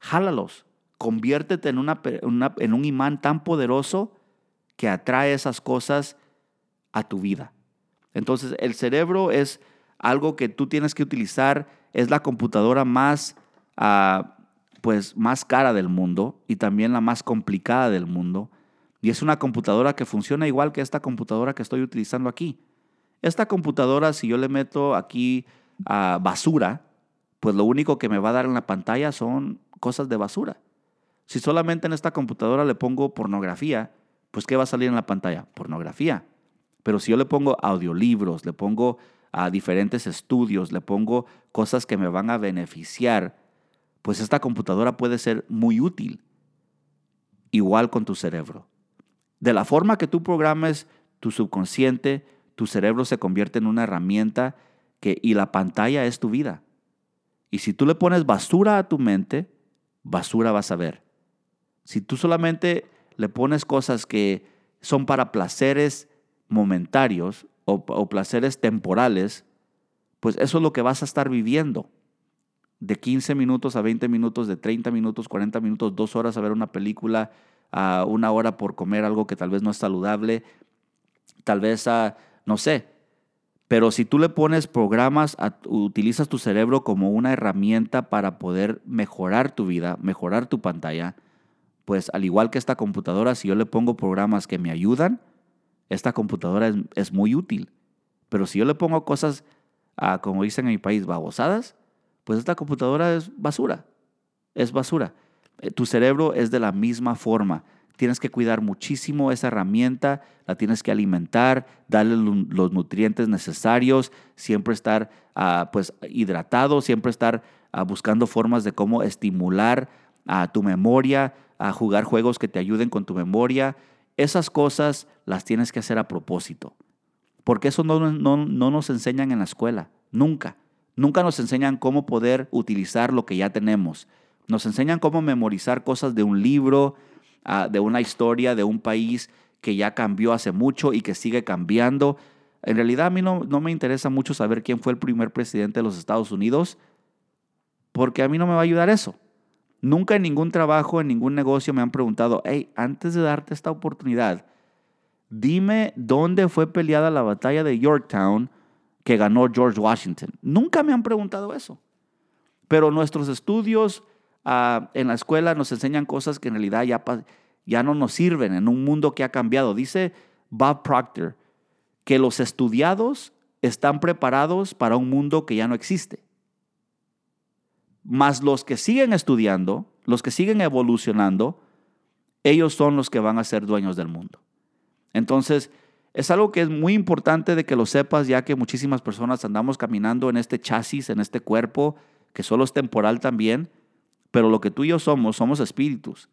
jálalos. 0.00 0.66
Conviértete 0.98 1.70
en, 1.70 1.78
un 2.74 2.84
imán 2.84 3.22
tan 3.22 3.42
poderoso 3.42 4.12
que 4.76 4.90
atrae 4.90 5.32
esas 5.32 5.62
cosas 5.62 6.18
a 6.92 7.04
tu 7.04 7.20
vida. 7.20 7.54
Entonces, 8.12 8.54
el 8.58 8.74
cerebro 8.74 9.30
es 9.30 9.62
algo 9.98 10.36
que 10.36 10.50
tú 10.50 10.66
tienes 10.66 10.94
que 10.94 11.04
utilizar, 11.04 11.68
es 11.94 12.10
la 12.10 12.20
computadora 12.20 12.84
más, 12.84 13.34
ah, 13.78 14.36
pues, 14.82 15.16
más 15.16 15.46
cara 15.46 15.72
del 15.72 15.88
mundo 15.88 16.38
y 16.46 16.56
también 16.56 16.92
la 16.92 17.00
más 17.00 17.22
complicada 17.22 17.88
del 17.88 18.04
mundo. 18.04 18.50
Y 19.06 19.10
es 19.10 19.22
una 19.22 19.38
computadora 19.38 19.94
que 19.94 20.04
funciona 20.04 20.48
igual 20.48 20.72
que 20.72 20.80
esta 20.80 20.98
computadora 20.98 21.54
que 21.54 21.62
estoy 21.62 21.80
utilizando 21.80 22.28
aquí. 22.28 22.58
Esta 23.22 23.46
computadora, 23.46 24.12
si 24.12 24.26
yo 24.26 24.36
le 24.36 24.48
meto 24.48 24.96
aquí 24.96 25.46
a 25.84 26.18
basura, 26.20 26.82
pues 27.38 27.54
lo 27.54 27.62
único 27.62 28.00
que 28.00 28.08
me 28.08 28.18
va 28.18 28.30
a 28.30 28.32
dar 28.32 28.46
en 28.46 28.54
la 28.54 28.66
pantalla 28.66 29.12
son 29.12 29.60
cosas 29.78 30.08
de 30.08 30.16
basura. 30.16 30.58
Si 31.26 31.38
solamente 31.38 31.86
en 31.86 31.92
esta 31.92 32.10
computadora 32.10 32.64
le 32.64 32.74
pongo 32.74 33.14
pornografía, 33.14 33.92
pues 34.32 34.44
¿qué 34.44 34.56
va 34.56 34.64
a 34.64 34.66
salir 34.66 34.88
en 34.88 34.96
la 34.96 35.06
pantalla? 35.06 35.46
Pornografía. 35.54 36.24
Pero 36.82 36.98
si 36.98 37.12
yo 37.12 37.16
le 37.16 37.26
pongo 37.26 37.56
audiolibros, 37.62 38.44
le 38.44 38.54
pongo 38.54 38.98
a 39.30 39.50
diferentes 39.50 40.08
estudios, 40.08 40.72
le 40.72 40.80
pongo 40.80 41.26
cosas 41.52 41.86
que 41.86 41.96
me 41.96 42.08
van 42.08 42.28
a 42.28 42.38
beneficiar, 42.38 43.36
pues 44.02 44.18
esta 44.18 44.40
computadora 44.40 44.96
puede 44.96 45.18
ser 45.18 45.44
muy 45.48 45.80
útil. 45.80 46.24
Igual 47.52 47.88
con 47.88 48.04
tu 48.04 48.16
cerebro. 48.16 48.66
De 49.40 49.52
la 49.52 49.64
forma 49.64 49.98
que 49.98 50.06
tú 50.06 50.22
programes 50.22 50.86
tu 51.20 51.30
subconsciente, 51.30 52.26
tu 52.54 52.66
cerebro 52.66 53.04
se 53.04 53.18
convierte 53.18 53.58
en 53.58 53.66
una 53.66 53.84
herramienta 53.84 54.56
que, 55.00 55.18
y 55.22 55.34
la 55.34 55.52
pantalla 55.52 56.04
es 56.06 56.20
tu 56.20 56.30
vida. 56.30 56.62
Y 57.50 57.58
si 57.58 57.72
tú 57.72 57.86
le 57.86 57.94
pones 57.94 58.26
basura 58.26 58.78
a 58.78 58.88
tu 58.88 58.98
mente, 58.98 59.50
basura 60.02 60.52
vas 60.52 60.70
a 60.70 60.76
ver. 60.76 61.02
Si 61.84 62.00
tú 62.00 62.16
solamente 62.16 62.86
le 63.16 63.28
pones 63.28 63.64
cosas 63.64 64.06
que 64.06 64.46
son 64.80 65.06
para 65.06 65.32
placeres 65.32 66.08
momentarios 66.48 67.46
o, 67.64 68.08
placeres 68.08 68.60
temporales, 68.60 69.44
pues 70.20 70.36
eso 70.38 70.58
es 70.58 70.62
lo 70.62 70.72
que 70.72 70.82
vas 70.82 71.02
a 71.02 71.04
estar 71.04 71.28
viviendo. 71.28 71.90
De 72.78 72.96
15 72.96 73.34
minutos 73.34 73.74
a 73.74 73.82
20 73.82 74.08
minutos, 74.08 74.46
de 74.46 74.56
30 74.56 74.90
minutos, 74.90 75.28
40 75.28 75.60
minutos, 75.60 75.96
dos 75.96 76.14
horas 76.14 76.36
a 76.36 76.40
ver 76.40 76.52
una 76.52 76.70
película, 76.70 77.32
a 77.72 78.04
una 78.06 78.30
hora 78.30 78.56
por 78.56 78.74
comer 78.74 79.04
algo 79.04 79.26
que 79.26 79.36
tal 79.36 79.50
vez 79.50 79.62
no 79.62 79.70
es 79.70 79.76
saludable, 79.76 80.42
tal 81.44 81.60
vez 81.60 81.86
a, 81.86 82.16
no 82.44 82.56
sé. 82.56 82.86
Pero 83.68 83.90
si 83.90 84.04
tú 84.04 84.18
le 84.18 84.28
pones 84.28 84.68
programas, 84.68 85.36
utilizas 85.66 86.28
tu 86.28 86.38
cerebro 86.38 86.84
como 86.84 87.10
una 87.10 87.32
herramienta 87.32 88.08
para 88.08 88.38
poder 88.38 88.80
mejorar 88.84 89.50
tu 89.50 89.66
vida, 89.66 89.98
mejorar 90.00 90.46
tu 90.46 90.60
pantalla, 90.60 91.16
pues 91.84 92.10
al 92.12 92.24
igual 92.24 92.50
que 92.50 92.58
esta 92.58 92.76
computadora, 92.76 93.34
si 93.34 93.48
yo 93.48 93.54
le 93.54 93.66
pongo 93.66 93.96
programas 93.96 94.46
que 94.46 94.58
me 94.58 94.70
ayudan, 94.70 95.20
esta 95.88 96.12
computadora 96.12 96.72
es, 96.94 97.12
muy 97.12 97.34
útil. 97.34 97.70
Pero 98.28 98.46
si 98.46 98.58
yo 98.58 98.64
le 98.64 98.74
pongo 98.74 99.04
cosas, 99.04 99.44
a, 99.96 100.18
como 100.18 100.42
dicen 100.42 100.66
en 100.66 100.72
mi 100.72 100.78
país, 100.78 101.06
babosadas, 101.06 101.76
pues 102.24 102.38
esta 102.38 102.54
computadora 102.54 103.14
es 103.14 103.30
basura. 103.36 103.84
Es 104.54 104.72
basura. 104.72 105.14
Eh, 105.60 105.70
tu 105.70 105.86
cerebro 105.86 106.34
es 106.34 106.50
de 106.50 106.60
la 106.60 106.72
misma 106.72 107.14
forma. 107.14 107.64
Tienes 107.96 108.20
que 108.20 108.30
cuidar 108.30 108.60
muchísimo 108.60 109.32
esa 109.32 109.46
herramienta, 109.46 110.22
la 110.46 110.56
tienes 110.56 110.82
que 110.82 110.92
alimentar, 110.92 111.66
darle 111.88 112.16
los 112.16 112.72
nutrientes 112.72 113.28
necesarios, 113.28 114.12
siempre 114.34 114.74
estar 114.74 115.10
ah, 115.34 115.70
pues, 115.72 115.94
hidratado, 116.08 116.82
siempre 116.82 117.10
estar 117.10 117.42
ah, 117.72 117.84
buscando 117.84 118.26
formas 118.26 118.64
de 118.64 118.72
cómo 118.72 119.02
estimular 119.02 119.88
a 120.26 120.52
tu 120.52 120.62
memoria, 120.62 121.34
a 121.58 121.72
jugar 121.72 122.04
juegos 122.04 122.38
que 122.38 122.48
te 122.48 122.58
ayuden 122.58 122.90
con 122.90 123.06
tu 123.06 123.14
memoria. 123.14 123.76
Esas 124.16 124.50
cosas 124.50 125.06
las 125.24 125.44
tienes 125.44 125.72
que 125.72 125.78
hacer 125.78 125.98
a 125.98 126.08
propósito. 126.08 126.76
Porque 127.44 127.68
eso 127.68 127.84
no, 127.84 128.00
no, 128.10 128.36
nos 128.46 128.90
enseñan 128.90 129.30
en 129.30 129.38
la 129.38 129.44
escuela. 129.44 129.90
Nunca. 130.10 130.56
Nunca 130.96 131.22
nos 131.22 131.38
enseñan 131.38 131.76
cómo 131.76 132.04
poder 132.04 132.48
utilizar 132.50 133.12
lo 133.12 133.24
que 133.24 133.36
ya 133.36 133.50
tenemos. 133.50 134.08
Nos 134.48 134.66
enseñan 134.66 134.98
cómo 134.98 135.22
memorizar 135.22 135.84
cosas 135.84 136.14
de 136.14 136.22
un 136.22 136.42
libro, 136.42 136.94
ah, 137.44 137.68
de 137.70 137.80
una 137.80 138.00
historia, 138.00 138.54
de 138.54 138.64
un 138.64 138.78
país 138.80 139.30
que 139.60 139.74
ya 139.74 139.94
cambió 139.94 140.32
hace 140.32 140.52
mucho 140.52 140.92
y 140.92 141.00
que 141.00 141.14
sigue 141.14 141.44
cambiando. 141.44 142.16
En 142.62 142.76
realidad 142.76 143.06
a 143.06 143.10
mí 143.10 143.22
no, 143.22 143.44
no 143.44 143.60
me 143.60 143.70
interesa 143.70 144.10
mucho 144.10 144.34
saber 144.34 144.62
quién 144.62 144.80
fue 144.80 144.92
el 144.92 144.98
primer 144.98 145.32
presidente 145.32 145.80
de 145.80 145.84
los 145.84 145.98
Estados 145.98 146.30
Unidos, 146.30 146.78
porque 147.92 148.22
a 148.22 148.28
mí 148.28 148.38
no 148.38 148.46
me 148.46 148.52
va 148.52 148.60
a 148.60 148.62
ayudar 148.62 148.88
eso. 148.88 149.16
Nunca 149.80 150.16
en 150.16 150.22
ningún 150.22 150.50
trabajo, 150.50 151.00
en 151.00 151.08
ningún 151.08 151.34
negocio 151.34 151.74
me 151.74 151.82
han 151.82 151.90
preguntado, 151.90 152.42
hey, 152.44 152.70
antes 152.76 153.14
de 153.14 153.22
darte 153.22 153.54
esta 153.54 153.70
oportunidad, 153.70 154.46
dime 155.30 155.92
dónde 155.96 156.48
fue 156.48 156.72
peleada 156.72 157.10
la 157.10 157.22
batalla 157.22 157.62
de 157.64 157.78
Yorktown 157.78 158.50
que 159.04 159.16
ganó 159.16 159.46
George 159.52 159.78
Washington. 159.78 160.30
Nunca 160.42 160.82
me 160.82 160.92
han 160.92 161.02
preguntado 161.02 161.54
eso. 161.54 161.78
Pero 162.68 162.90
nuestros 162.90 163.28
estudios 163.28 164.02
ah, 164.46 164.90
en 164.94 165.08
la 165.08 165.14
escuela 165.14 165.54
nos 165.54 165.70
enseñan 165.72 166.06
cosas 166.06 166.38
que 166.38 166.48
en 166.48 166.54
realidad 166.54 166.84
ya, 166.84 167.04
ya 167.66 167.82
no 167.82 167.94
nos 167.94 168.12
sirven 168.12 168.54
en 168.54 168.68
un 168.68 168.84
mundo 168.84 169.14
que 169.14 169.24
ha 169.24 169.28
cambiado. 169.28 169.74
Dice 169.74 170.14
Bob 170.48 170.82
Proctor 170.82 171.36
que 172.04 172.18
los 172.18 172.40
estudiados 172.40 173.32
están 173.62 174.00
preparados 174.00 174.74
para 174.74 174.96
un 174.96 175.10
mundo 175.10 175.44
que 175.44 175.56
ya 175.56 175.68
no 175.68 175.74
existe. 175.74 176.20
Más 178.04 178.42
los 178.42 178.64
que 178.64 178.76
siguen 178.76 179.12
estudiando, 179.12 179.86
los 180.04 180.22
que 180.22 180.30
siguen 180.30 180.60
evolucionando, 180.60 181.60
ellos 182.44 182.74
son 182.74 182.96
los 182.96 183.10
que 183.10 183.18
van 183.18 183.38
a 183.38 183.44
ser 183.44 183.66
dueños 183.66 183.96
del 183.96 184.06
mundo. 184.06 184.40
Entonces, 185.12 185.70
es 186.14 186.30
algo 186.30 186.52
que 186.52 186.60
es 186.62 186.68
muy 186.68 186.94
importante 186.94 187.56
de 187.56 187.66
que 187.66 187.74
lo 187.74 187.86
sepas, 187.86 188.28
ya 188.28 188.44
que 188.44 188.54
muchísimas 188.54 189.02
personas 189.02 189.44
andamos 189.44 189.76
caminando 189.76 190.30
en 190.30 190.36
este 190.36 190.60
chasis, 190.60 191.10
en 191.10 191.18
este 191.18 191.40
cuerpo, 191.40 191.96
que 192.32 192.44
solo 192.44 192.62
es 192.62 192.72
temporal 192.72 193.18
también, 193.18 193.68
pero 194.36 194.50
lo 194.50 194.60
que 194.60 194.70
tú 194.70 194.84
y 194.84 194.88
yo 194.88 194.98
somos, 194.98 195.36
somos 195.36 195.60
espíritus, 195.60 196.28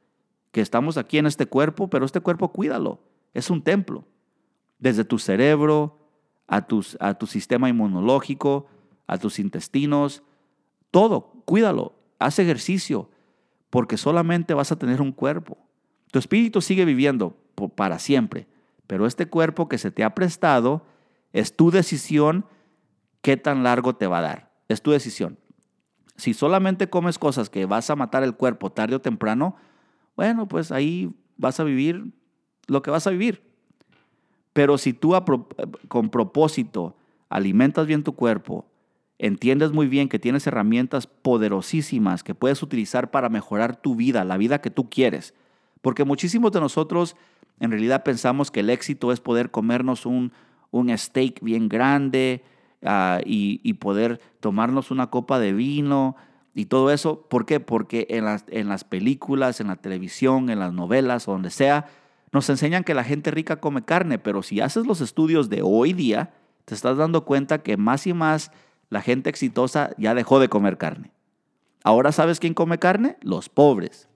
que 0.52 0.60
estamos 0.60 0.98
aquí 0.98 1.20
en 1.20 1.26
este 1.26 1.46
cuerpo, 1.46 1.90
pero 1.90 2.06
este 2.06 2.20
cuerpo 2.20 2.52
cuídalo, 2.52 3.00
es 3.34 3.50
un 3.50 3.62
templo. 3.62 4.04
Desde 4.78 5.06
tu 5.06 5.20
cerebro, 5.20 5.98
a, 6.46 6.68
tus, 6.68 6.98
a 7.00 7.14
tu 7.14 7.28
sistema 7.28 7.70
inmunológico, 7.70 8.68
a 9.08 9.18
tus 9.18 9.40
intestinos, 9.40 10.22
todo, 10.92 11.32
cuídalo, 11.46 11.96
haz 12.20 12.40
ejercicio, 12.40 13.10
porque 13.70 13.96
solamente 13.96 14.54
vas 14.54 14.74
a 14.74 14.78
tener 14.78 15.02
un 15.02 15.14
cuerpo. 15.14 15.58
Tu 16.12 16.20
espíritu 16.20 16.60
sigue 16.60 16.84
viviendo 16.84 17.38
para 17.74 18.00
siempre, 18.00 18.48
pero 18.86 19.06
este 19.06 19.28
cuerpo 19.28 19.70
que 19.70 19.78
se 19.78 19.92
te 19.92 20.04
ha 20.04 20.14
prestado 20.14 20.86
es 21.32 21.56
tu 21.56 21.72
decisión 21.72 22.44
qué 23.22 23.38
tan 23.38 23.64
largo 23.64 23.96
te 23.96 24.08
va 24.08 24.18
a 24.18 24.24
dar. 24.24 24.52
Es 24.68 24.82
tu 24.82 24.92
decisión. 24.92 25.38
Si 26.24 26.34
solamente 26.34 26.90
comes 26.90 27.20
cosas 27.20 27.50
que 27.50 27.66
vas 27.66 27.90
a 27.90 27.98
matar 27.98 28.24
el 28.24 28.34
cuerpo 28.34 28.72
tarde 28.72 28.96
o 28.96 29.02
temprano, 29.02 29.58
bueno, 30.16 30.48
pues 30.48 30.72
ahí 30.72 31.12
vas 31.36 31.60
a 31.60 31.66
vivir 31.66 32.14
lo 32.68 32.82
que 32.82 32.92
vas 32.92 33.06
a 33.08 33.10
vivir. 33.10 33.44
Pero 34.54 34.78
si 34.78 34.94
tú 34.94 35.12
con 35.90 36.10
propósito 36.10 36.96
alimentas 37.28 37.88
bien 37.88 38.06
tu 38.06 38.16
cuerpo, 38.16 38.66
entiendes 39.20 39.74
muy 39.74 39.88
bien 39.88 40.08
que 40.08 40.18
tienes 40.18 40.48
herramientas 40.48 41.08
poderosísimas 41.08 42.24
que 42.24 42.34
puedes 42.34 42.64
utilizar 42.64 43.12
para 43.12 43.28
mejorar 43.28 43.76
tu 43.76 43.98
vida, 43.98 44.24
la 44.24 44.38
vida 44.38 44.62
que 44.62 44.70
tú 44.70 44.90
quieres. 44.90 45.34
Porque 45.82 46.06
muchísimos 46.06 46.54
de 46.54 46.62
nosotros 46.62 47.18
en 47.60 47.72
realidad 47.72 48.04
pensamos 48.04 48.50
que 48.50 48.62
el 48.62 48.70
éxito 48.70 49.12
es 49.12 49.20
poder 49.20 49.52
comernos 49.52 50.06
un, 50.06 50.32
un 50.72 50.98
steak 50.98 51.42
bien 51.42 51.68
grande 51.68 52.46
ah, 52.86 53.20
y, 53.26 53.74
poder 53.74 54.20
tomarnos 54.40 54.92
una 54.92 55.08
copa 55.08 55.40
de 55.40 55.54
vino 55.54 56.16
y 56.54 56.66
todo 56.66 56.92
eso. 56.92 57.22
¿Por 57.30 57.46
qué? 57.46 57.60
Porque 57.60 58.08
en 58.10 58.26
las, 58.26 58.46
en 58.50 58.70
las 58.70 58.84
películas, 58.84 59.60
en 59.60 59.68
la 59.68 59.76
televisión, 59.76 60.50
en 60.50 60.60
las 60.60 60.74
novelas 60.74 61.28
o 61.28 61.32
donde 61.32 61.50
sea, 61.50 61.88
nos 62.32 62.50
enseñan 62.50 62.84
que 62.84 62.94
la 62.94 63.04
gente 63.04 63.32
rica 63.32 63.58
come 63.58 63.84
carne, 63.84 64.18
pero 64.18 64.42
si 64.42 64.60
haces 64.60 64.88
los 64.88 65.02
estudios 65.02 65.50
de 65.50 65.62
hoy 65.64 65.94
día, 65.94 66.34
te 66.66 66.74
estás 66.74 66.98
dando 66.98 67.26
cuenta 67.26 67.62
que 67.62 67.78
más 67.78 68.08
y 68.08 68.14
más 68.14 68.52
la 68.90 69.02
gente 69.02 69.30
exitosa 69.30 69.92
ya 69.98 70.16
dejó 70.16 70.40
de 70.40 70.50
comer 70.50 70.78
carne. 70.78 71.12
Ahora 71.84 72.12
sabes 72.12 72.40
quién 72.40 72.54
come 72.54 72.80
carne? 72.80 73.18
Los 73.22 73.50
pobres. 73.50 74.08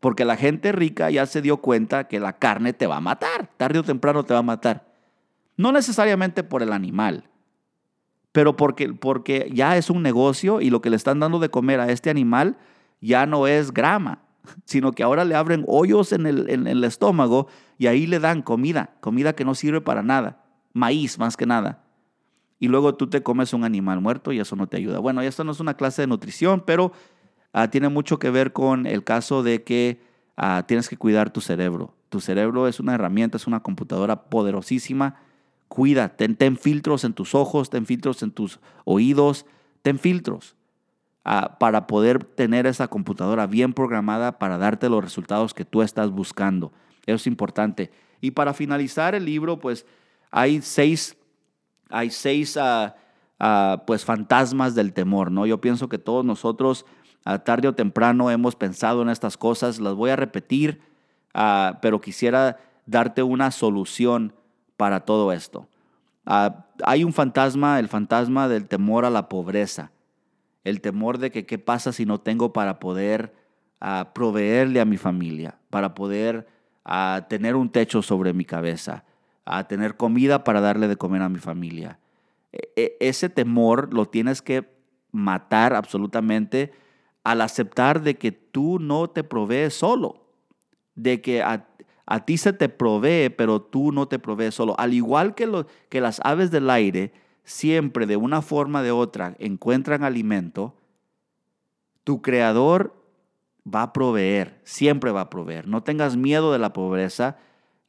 Porque 0.00 0.24
la 0.24 0.36
gente 0.36 0.72
rica 0.72 1.10
ya 1.10 1.26
se 1.26 1.42
dio 1.42 1.58
cuenta 1.58 2.08
que 2.08 2.20
la 2.20 2.34
carne 2.34 2.72
te 2.72 2.86
va 2.86 2.96
a 2.96 3.00
matar, 3.00 3.50
tarde 3.56 3.78
o 3.78 3.82
temprano 3.82 4.24
te 4.24 4.34
va 4.34 4.40
a 4.40 4.44
matar. 4.44 4.86
No 5.56 5.72
necesariamente 5.72 6.42
por 6.42 6.62
el 6.62 6.72
animal, 6.72 7.28
pero 8.36 8.54
porque, 8.54 8.92
porque 8.92 9.50
ya 9.50 9.78
es 9.78 9.88
un 9.88 10.02
negocio 10.02 10.60
y 10.60 10.68
lo 10.68 10.82
que 10.82 10.90
le 10.90 10.96
están 10.96 11.20
dando 11.20 11.38
de 11.38 11.48
comer 11.48 11.80
a 11.80 11.90
este 11.90 12.10
animal 12.10 12.58
ya 13.00 13.24
no 13.24 13.46
es 13.46 13.72
grama, 13.72 14.18
sino 14.66 14.92
que 14.92 15.02
ahora 15.02 15.24
le 15.24 15.34
abren 15.34 15.64
hoyos 15.66 16.12
en 16.12 16.26
el, 16.26 16.50
en 16.50 16.66
el 16.66 16.84
estómago 16.84 17.46
y 17.78 17.86
ahí 17.86 18.06
le 18.06 18.20
dan 18.20 18.42
comida, 18.42 18.90
comida 19.00 19.34
que 19.34 19.46
no 19.46 19.54
sirve 19.54 19.80
para 19.80 20.02
nada, 20.02 20.44
maíz 20.74 21.18
más 21.18 21.34
que 21.34 21.46
nada. 21.46 21.82
Y 22.58 22.68
luego 22.68 22.94
tú 22.94 23.06
te 23.06 23.22
comes 23.22 23.54
un 23.54 23.64
animal 23.64 24.02
muerto 24.02 24.32
y 24.32 24.38
eso 24.38 24.54
no 24.54 24.66
te 24.66 24.76
ayuda. 24.76 24.98
Bueno, 24.98 25.22
esto 25.22 25.42
no 25.42 25.52
es 25.52 25.60
una 25.60 25.72
clase 25.72 26.02
de 26.02 26.08
nutrición, 26.08 26.62
pero 26.66 26.92
ah, 27.54 27.70
tiene 27.70 27.88
mucho 27.88 28.18
que 28.18 28.28
ver 28.28 28.52
con 28.52 28.84
el 28.84 29.02
caso 29.02 29.42
de 29.42 29.62
que 29.62 30.02
ah, 30.36 30.64
tienes 30.68 30.90
que 30.90 30.98
cuidar 30.98 31.30
tu 31.30 31.40
cerebro. 31.40 31.94
Tu 32.10 32.20
cerebro 32.20 32.68
es 32.68 32.80
una 32.80 32.96
herramienta, 32.96 33.38
es 33.38 33.46
una 33.46 33.60
computadora 33.60 34.24
poderosísima. 34.28 35.20
Cuida, 35.68 36.16
ten, 36.16 36.36
ten 36.36 36.56
filtros 36.56 37.04
en 37.04 37.12
tus 37.12 37.34
ojos, 37.34 37.70
ten 37.70 37.86
filtros 37.86 38.22
en 38.22 38.30
tus 38.30 38.60
oídos, 38.84 39.46
ten 39.82 39.98
filtros 39.98 40.56
para 41.58 41.88
poder 41.88 42.22
tener 42.22 42.66
esa 42.66 42.86
computadora 42.86 43.48
bien 43.48 43.72
programada 43.72 44.38
para 44.38 44.58
darte 44.58 44.88
los 44.88 45.02
resultados 45.02 45.54
que 45.54 45.64
tú 45.64 45.82
estás 45.82 46.12
buscando. 46.12 46.72
Eso 47.04 47.16
es 47.16 47.26
importante. 47.26 47.90
Y 48.20 48.30
para 48.30 48.54
finalizar 48.54 49.16
el 49.16 49.24
libro, 49.24 49.58
pues 49.58 49.86
hay 50.30 50.62
seis, 50.62 51.16
hay 51.90 52.10
seis 52.10 52.56
ah, 52.56 52.94
ah, 53.40 53.82
pues, 53.88 54.04
fantasmas 54.04 54.76
del 54.76 54.92
temor, 54.92 55.32
¿no? 55.32 55.46
Yo 55.46 55.60
pienso 55.60 55.88
que 55.88 55.98
todos 55.98 56.24
nosotros, 56.24 56.86
tarde 57.44 57.66
o 57.66 57.74
temprano, 57.74 58.30
hemos 58.30 58.54
pensado 58.54 59.02
en 59.02 59.08
estas 59.08 59.36
cosas. 59.36 59.80
Las 59.80 59.94
voy 59.94 60.10
a 60.10 60.16
repetir, 60.16 60.80
ah, 61.34 61.80
pero 61.82 62.00
quisiera 62.00 62.58
darte 62.86 63.24
una 63.24 63.50
solución 63.50 64.32
para 64.76 65.00
todo 65.00 65.32
esto. 65.32 65.68
hay 66.24 67.04
un 67.04 67.12
fantasma, 67.12 67.78
el 67.78 67.88
fantasma 67.88 68.48
del 68.48 68.66
temor 68.66 69.04
a 69.04 69.10
la 69.10 69.28
pobreza 69.28 69.90
el 70.66 70.80
temor 70.80 71.18
de 71.18 71.30
que 71.30 71.46
qué 71.46 71.60
pasa 71.60 71.92
si 71.92 72.06
no 72.06 72.18
tengo 72.18 72.52
para 72.52 72.80
poder 72.80 73.32
ah, 73.80 74.10
proveerle 74.12 74.80
a 74.80 74.84
mi 74.84 74.96
familia, 74.96 75.58
para 75.70 75.94
poder 75.94 76.48
ah, 76.84 77.26
tener 77.28 77.54
un 77.54 77.70
techo 77.70 78.02
sobre 78.02 78.32
mi 78.32 78.44
cabeza, 78.44 79.04
a 79.44 79.68
tener 79.68 79.96
comida 79.96 80.42
para 80.42 80.60
darle 80.60 80.88
de 80.88 80.96
comer 80.96 81.22
a 81.22 81.28
mi 81.28 81.38
familia. 81.38 82.00
E, 82.50 82.72
e, 82.74 82.96
ese 82.98 83.28
temor 83.28 83.94
lo 83.94 84.06
tienes 84.06 84.42
que 84.42 84.68
matar 85.12 85.72
absolutamente 85.72 86.72
al 87.22 87.42
aceptar 87.42 88.02
de 88.02 88.16
que 88.16 88.32
tú 88.32 88.80
no 88.80 89.08
te 89.08 89.22
provees 89.22 89.72
solo, 89.72 90.26
de 90.96 91.20
que 91.20 91.44
a, 91.44 91.68
ti 92.24 92.38
se 92.38 92.52
te 92.52 92.68
provee, 92.68 93.30
pero 93.30 93.60
tú 93.60 93.92
no 93.92 94.06
te 94.06 94.18
provees 94.18 94.54
solo. 94.54 94.74
Al 94.78 94.94
igual 94.94 95.34
que, 95.34 95.46
lo, 95.46 95.66
que 95.88 96.00
las 96.00 96.20
aves 96.24 96.50
del 96.50 96.70
aire, 96.70 97.12
siempre 97.44 98.06
de 98.06 98.16
una 98.16 98.42
forma 98.42 98.80
o 98.80 98.82
de 98.82 98.92
otra 98.92 99.34
encuentran 99.38 100.04
alimento, 100.04 100.74
tu 102.04 102.22
creador 102.22 102.94
va 103.66 103.82
a 103.82 103.92
proveer, 103.92 104.60
siempre 104.62 105.10
va 105.10 105.22
a 105.22 105.30
proveer. 105.30 105.66
No 105.66 105.82
tengas 105.82 106.16
miedo 106.16 106.52
de 106.52 106.60
la 106.60 106.72
pobreza, 106.72 107.36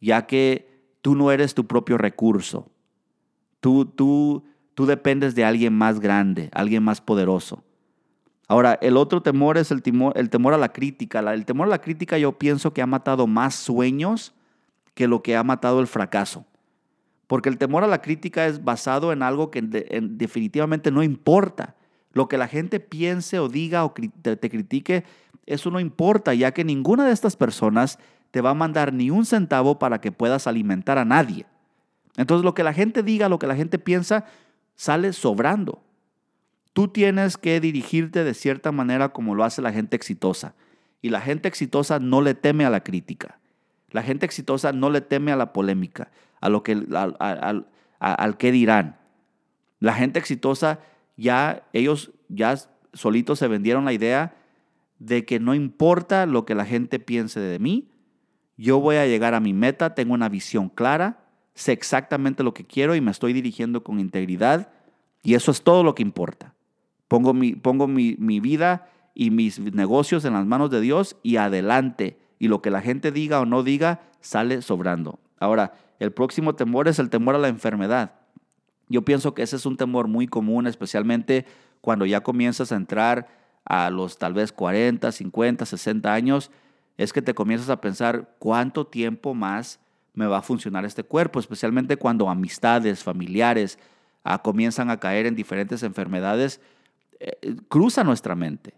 ya 0.02 0.26
que 0.26 0.68
tú 1.02 1.16
no 1.16 1.32
eres 1.32 1.54
tu 1.54 1.68
propio 1.68 2.00
recurso. 2.00 2.72
Tú, 3.60 3.86
tú, 3.86 4.44
tú 4.74 4.88
dependes 4.88 5.36
de 5.36 5.46
alguien 5.46 5.74
más 5.74 6.00
grande, 6.00 6.50
alguien 6.54 6.84
más 6.84 7.02
poderoso. 7.02 7.64
Ahora, 8.48 8.78
el 8.82 8.96
otro 8.96 9.22
temor 9.22 9.58
es 9.58 9.72
el 9.72 9.82
temor, 9.82 10.54
a 10.54 10.58
la 10.58 10.72
crítica. 10.72 11.20
El 11.20 11.46
temor 11.46 11.68
a 11.68 11.70
la 11.70 11.82
crítica 11.82 12.18
yo 12.18 12.34
pienso 12.34 12.74
que 12.74 12.82
ha 12.82 12.88
matado 12.88 13.28
más 13.28 13.56
sueños 13.56 14.34
que 14.94 15.08
lo 15.08 15.22
que 15.22 15.36
ha 15.36 15.44
matado 15.44 15.82
el 15.82 15.88
fracaso. 15.88 16.46
Porque 17.28 17.50
el 17.50 17.58
temor 17.58 17.84
a 17.84 17.88
la 17.88 18.02
crítica 18.02 18.48
es 18.48 18.64
basado 18.64 19.12
en 19.12 19.22
algo 19.22 19.52
que 19.52 19.62
definitivamente 19.62 20.92
no 20.92 21.04
importa. 21.04 21.76
Lo 22.14 22.30
que 22.30 22.38
la 22.38 22.48
gente 22.48 22.80
piense 22.80 23.38
o 23.38 23.50
diga 23.50 23.84
o 23.84 23.94
te 23.94 24.50
critique, 24.50 25.04
eso 25.46 25.70
no 25.70 25.82
importa, 25.82 26.34
ya 26.34 26.54
que 26.54 26.64
ninguna 26.64 27.06
de 27.06 27.12
estas 27.12 27.36
personas 27.36 28.00
te 28.32 28.42
va 28.42 28.52
a 28.52 28.56
mandar 28.56 28.94
ni 28.94 29.10
un 29.10 29.26
centavo 29.26 29.78
para 29.78 30.00
que 30.00 30.14
puedas 30.14 30.48
alimentar 30.48 30.98
a 30.98 31.06
nadie. 31.06 31.46
Entonces 32.16 32.46
lo 32.46 32.54
que 32.54 32.64
la 32.64 32.74
gente 32.74 33.04
diga, 33.04 33.30
lo 33.30 33.40
que 33.40 33.48
la 33.48 33.56
gente 33.56 33.78
piensa, 33.78 34.26
sale 34.76 35.12
sobrando. 35.12 35.82
Tú 36.78 36.90
tienes 36.90 37.38
que 37.38 37.60
dirigirte 37.60 38.24
de 38.24 38.36
cierta 38.36 38.72
manera 38.72 39.10
como 39.10 39.34
lo 39.34 39.44
hace 39.44 39.64
la 39.64 39.74
gente 39.74 39.96
exitosa. 39.96 40.54
Y 41.02 41.10
la 41.10 41.22
gente 41.22 41.48
exitosa 41.48 41.98
no 41.98 42.22
le 42.22 42.36
teme 42.36 42.66
a 42.66 42.70
la 42.70 42.84
crítica. 42.84 43.40
La 43.90 44.04
gente 44.04 44.28
exitosa 44.28 44.74
no 44.74 44.92
le 44.92 45.02
teme 45.02 45.32
a 45.32 45.36
la 45.36 45.54
polémica 45.54 46.12
a 46.40 46.50
lo 46.50 46.62
que, 46.62 46.74
al, 48.00 48.38
dirán. 48.40 48.96
La 49.80 49.96
gente 49.96 50.20
exitosa 50.20 50.80
ya, 51.16 51.64
ellos 51.74 52.12
ya 52.30 52.56
solitos 52.94 53.40
se 53.40 53.48
vendieron 53.48 53.84
la 53.84 53.94
idea 53.94 54.36
de 55.00 55.26
que 55.26 55.40
no 55.40 55.56
importa 55.56 56.28
lo 56.28 56.46
que 56.46 56.54
la 56.54 56.66
gente 56.66 57.00
piense 57.00 57.40
de 57.40 57.58
mí, 57.58 57.90
yo 58.56 58.80
voy 58.80 58.98
a 58.98 59.08
llegar 59.08 59.34
a 59.34 59.40
mi 59.40 59.52
meta, 59.52 59.96
tengo 59.96 60.14
una 60.14 60.30
visión 60.30 60.70
clara, 60.70 61.26
sé 61.56 61.72
exactamente 61.72 62.44
lo 62.44 62.54
que 62.54 62.66
quiero 62.66 62.94
y 62.94 63.02
me 63.02 63.10
estoy 63.10 63.34
dirigiendo 63.34 63.84
con 63.84 64.00
integridad 64.00 64.70
y 65.24 65.34
eso 65.34 65.50
es 65.50 65.64
todo 65.64 65.82
lo 65.82 65.96
que 65.96 66.04
importa. 66.04 66.54
Pongo 67.08 67.34
mi, 67.34 67.54
pongo 67.54 67.88
mi, 67.88 68.16
mi 68.20 68.40
vida 68.40 68.90
y 69.14 69.32
mis 69.32 69.60
negocios 69.60 70.26
en 70.26 70.34
las 70.34 70.46
manos 70.46 70.70
de 70.70 70.82
Dios 70.82 71.16
y 71.24 71.38
adelante. 71.38 72.18
Y 72.40 72.48
lo 72.48 72.62
que 72.62 72.70
la 72.70 72.82
gente 72.82 73.12
diga 73.12 73.40
o 73.40 73.46
no 73.46 73.64
diga 73.64 74.02
sale 74.20 74.62
sobrando. 74.62 75.20
Ahora, 75.40 75.74
el 76.00 76.12
próximo 76.12 76.56
temor 76.56 76.88
es 76.88 77.00
el 77.00 77.10
temor 77.10 77.36
a 77.36 77.40
la 77.40 77.48
enfermedad. 77.48 78.14
Yo 78.90 79.04
pienso 79.04 79.34
que 79.34 79.44
ese 79.44 79.56
es 79.56 79.66
un 79.66 79.78
temor 79.78 80.08
muy 80.08 80.28
común, 80.28 80.68
especialmente 80.68 81.46
cuando 81.82 82.06
ya 82.06 82.22
comienzas 82.22 82.72
a 82.72 82.76
entrar 82.76 83.28
a 83.66 83.90
los 83.90 84.18
tal 84.18 84.34
vez 84.34 84.52
40, 84.52 85.12
50, 85.12 85.66
60 85.66 86.14
años, 86.14 86.52
es 86.98 87.14
que 87.14 87.22
te 87.22 87.34
comienzas 87.34 87.70
a 87.70 87.82
pensar 87.82 88.36
cuánto 88.40 88.88
tiempo 88.88 89.34
más 89.34 89.80
me 90.14 90.26
va 90.26 90.38
a 90.40 90.42
funcionar 90.42 90.86
este 90.86 91.04
cuerpo, 91.04 91.40
especialmente 91.40 91.98
cuando 91.98 92.30
amistades, 92.30 93.04
familiares 93.04 93.78
ah, 94.24 94.42
comienzan 94.42 94.90
a 94.90 95.00
caer 95.00 95.26
en 95.26 95.36
diferentes 95.36 95.84
enfermedades, 95.84 96.60
eh, 97.20 97.56
cruza 97.70 98.04
nuestra 98.04 98.36
mente, 98.36 98.74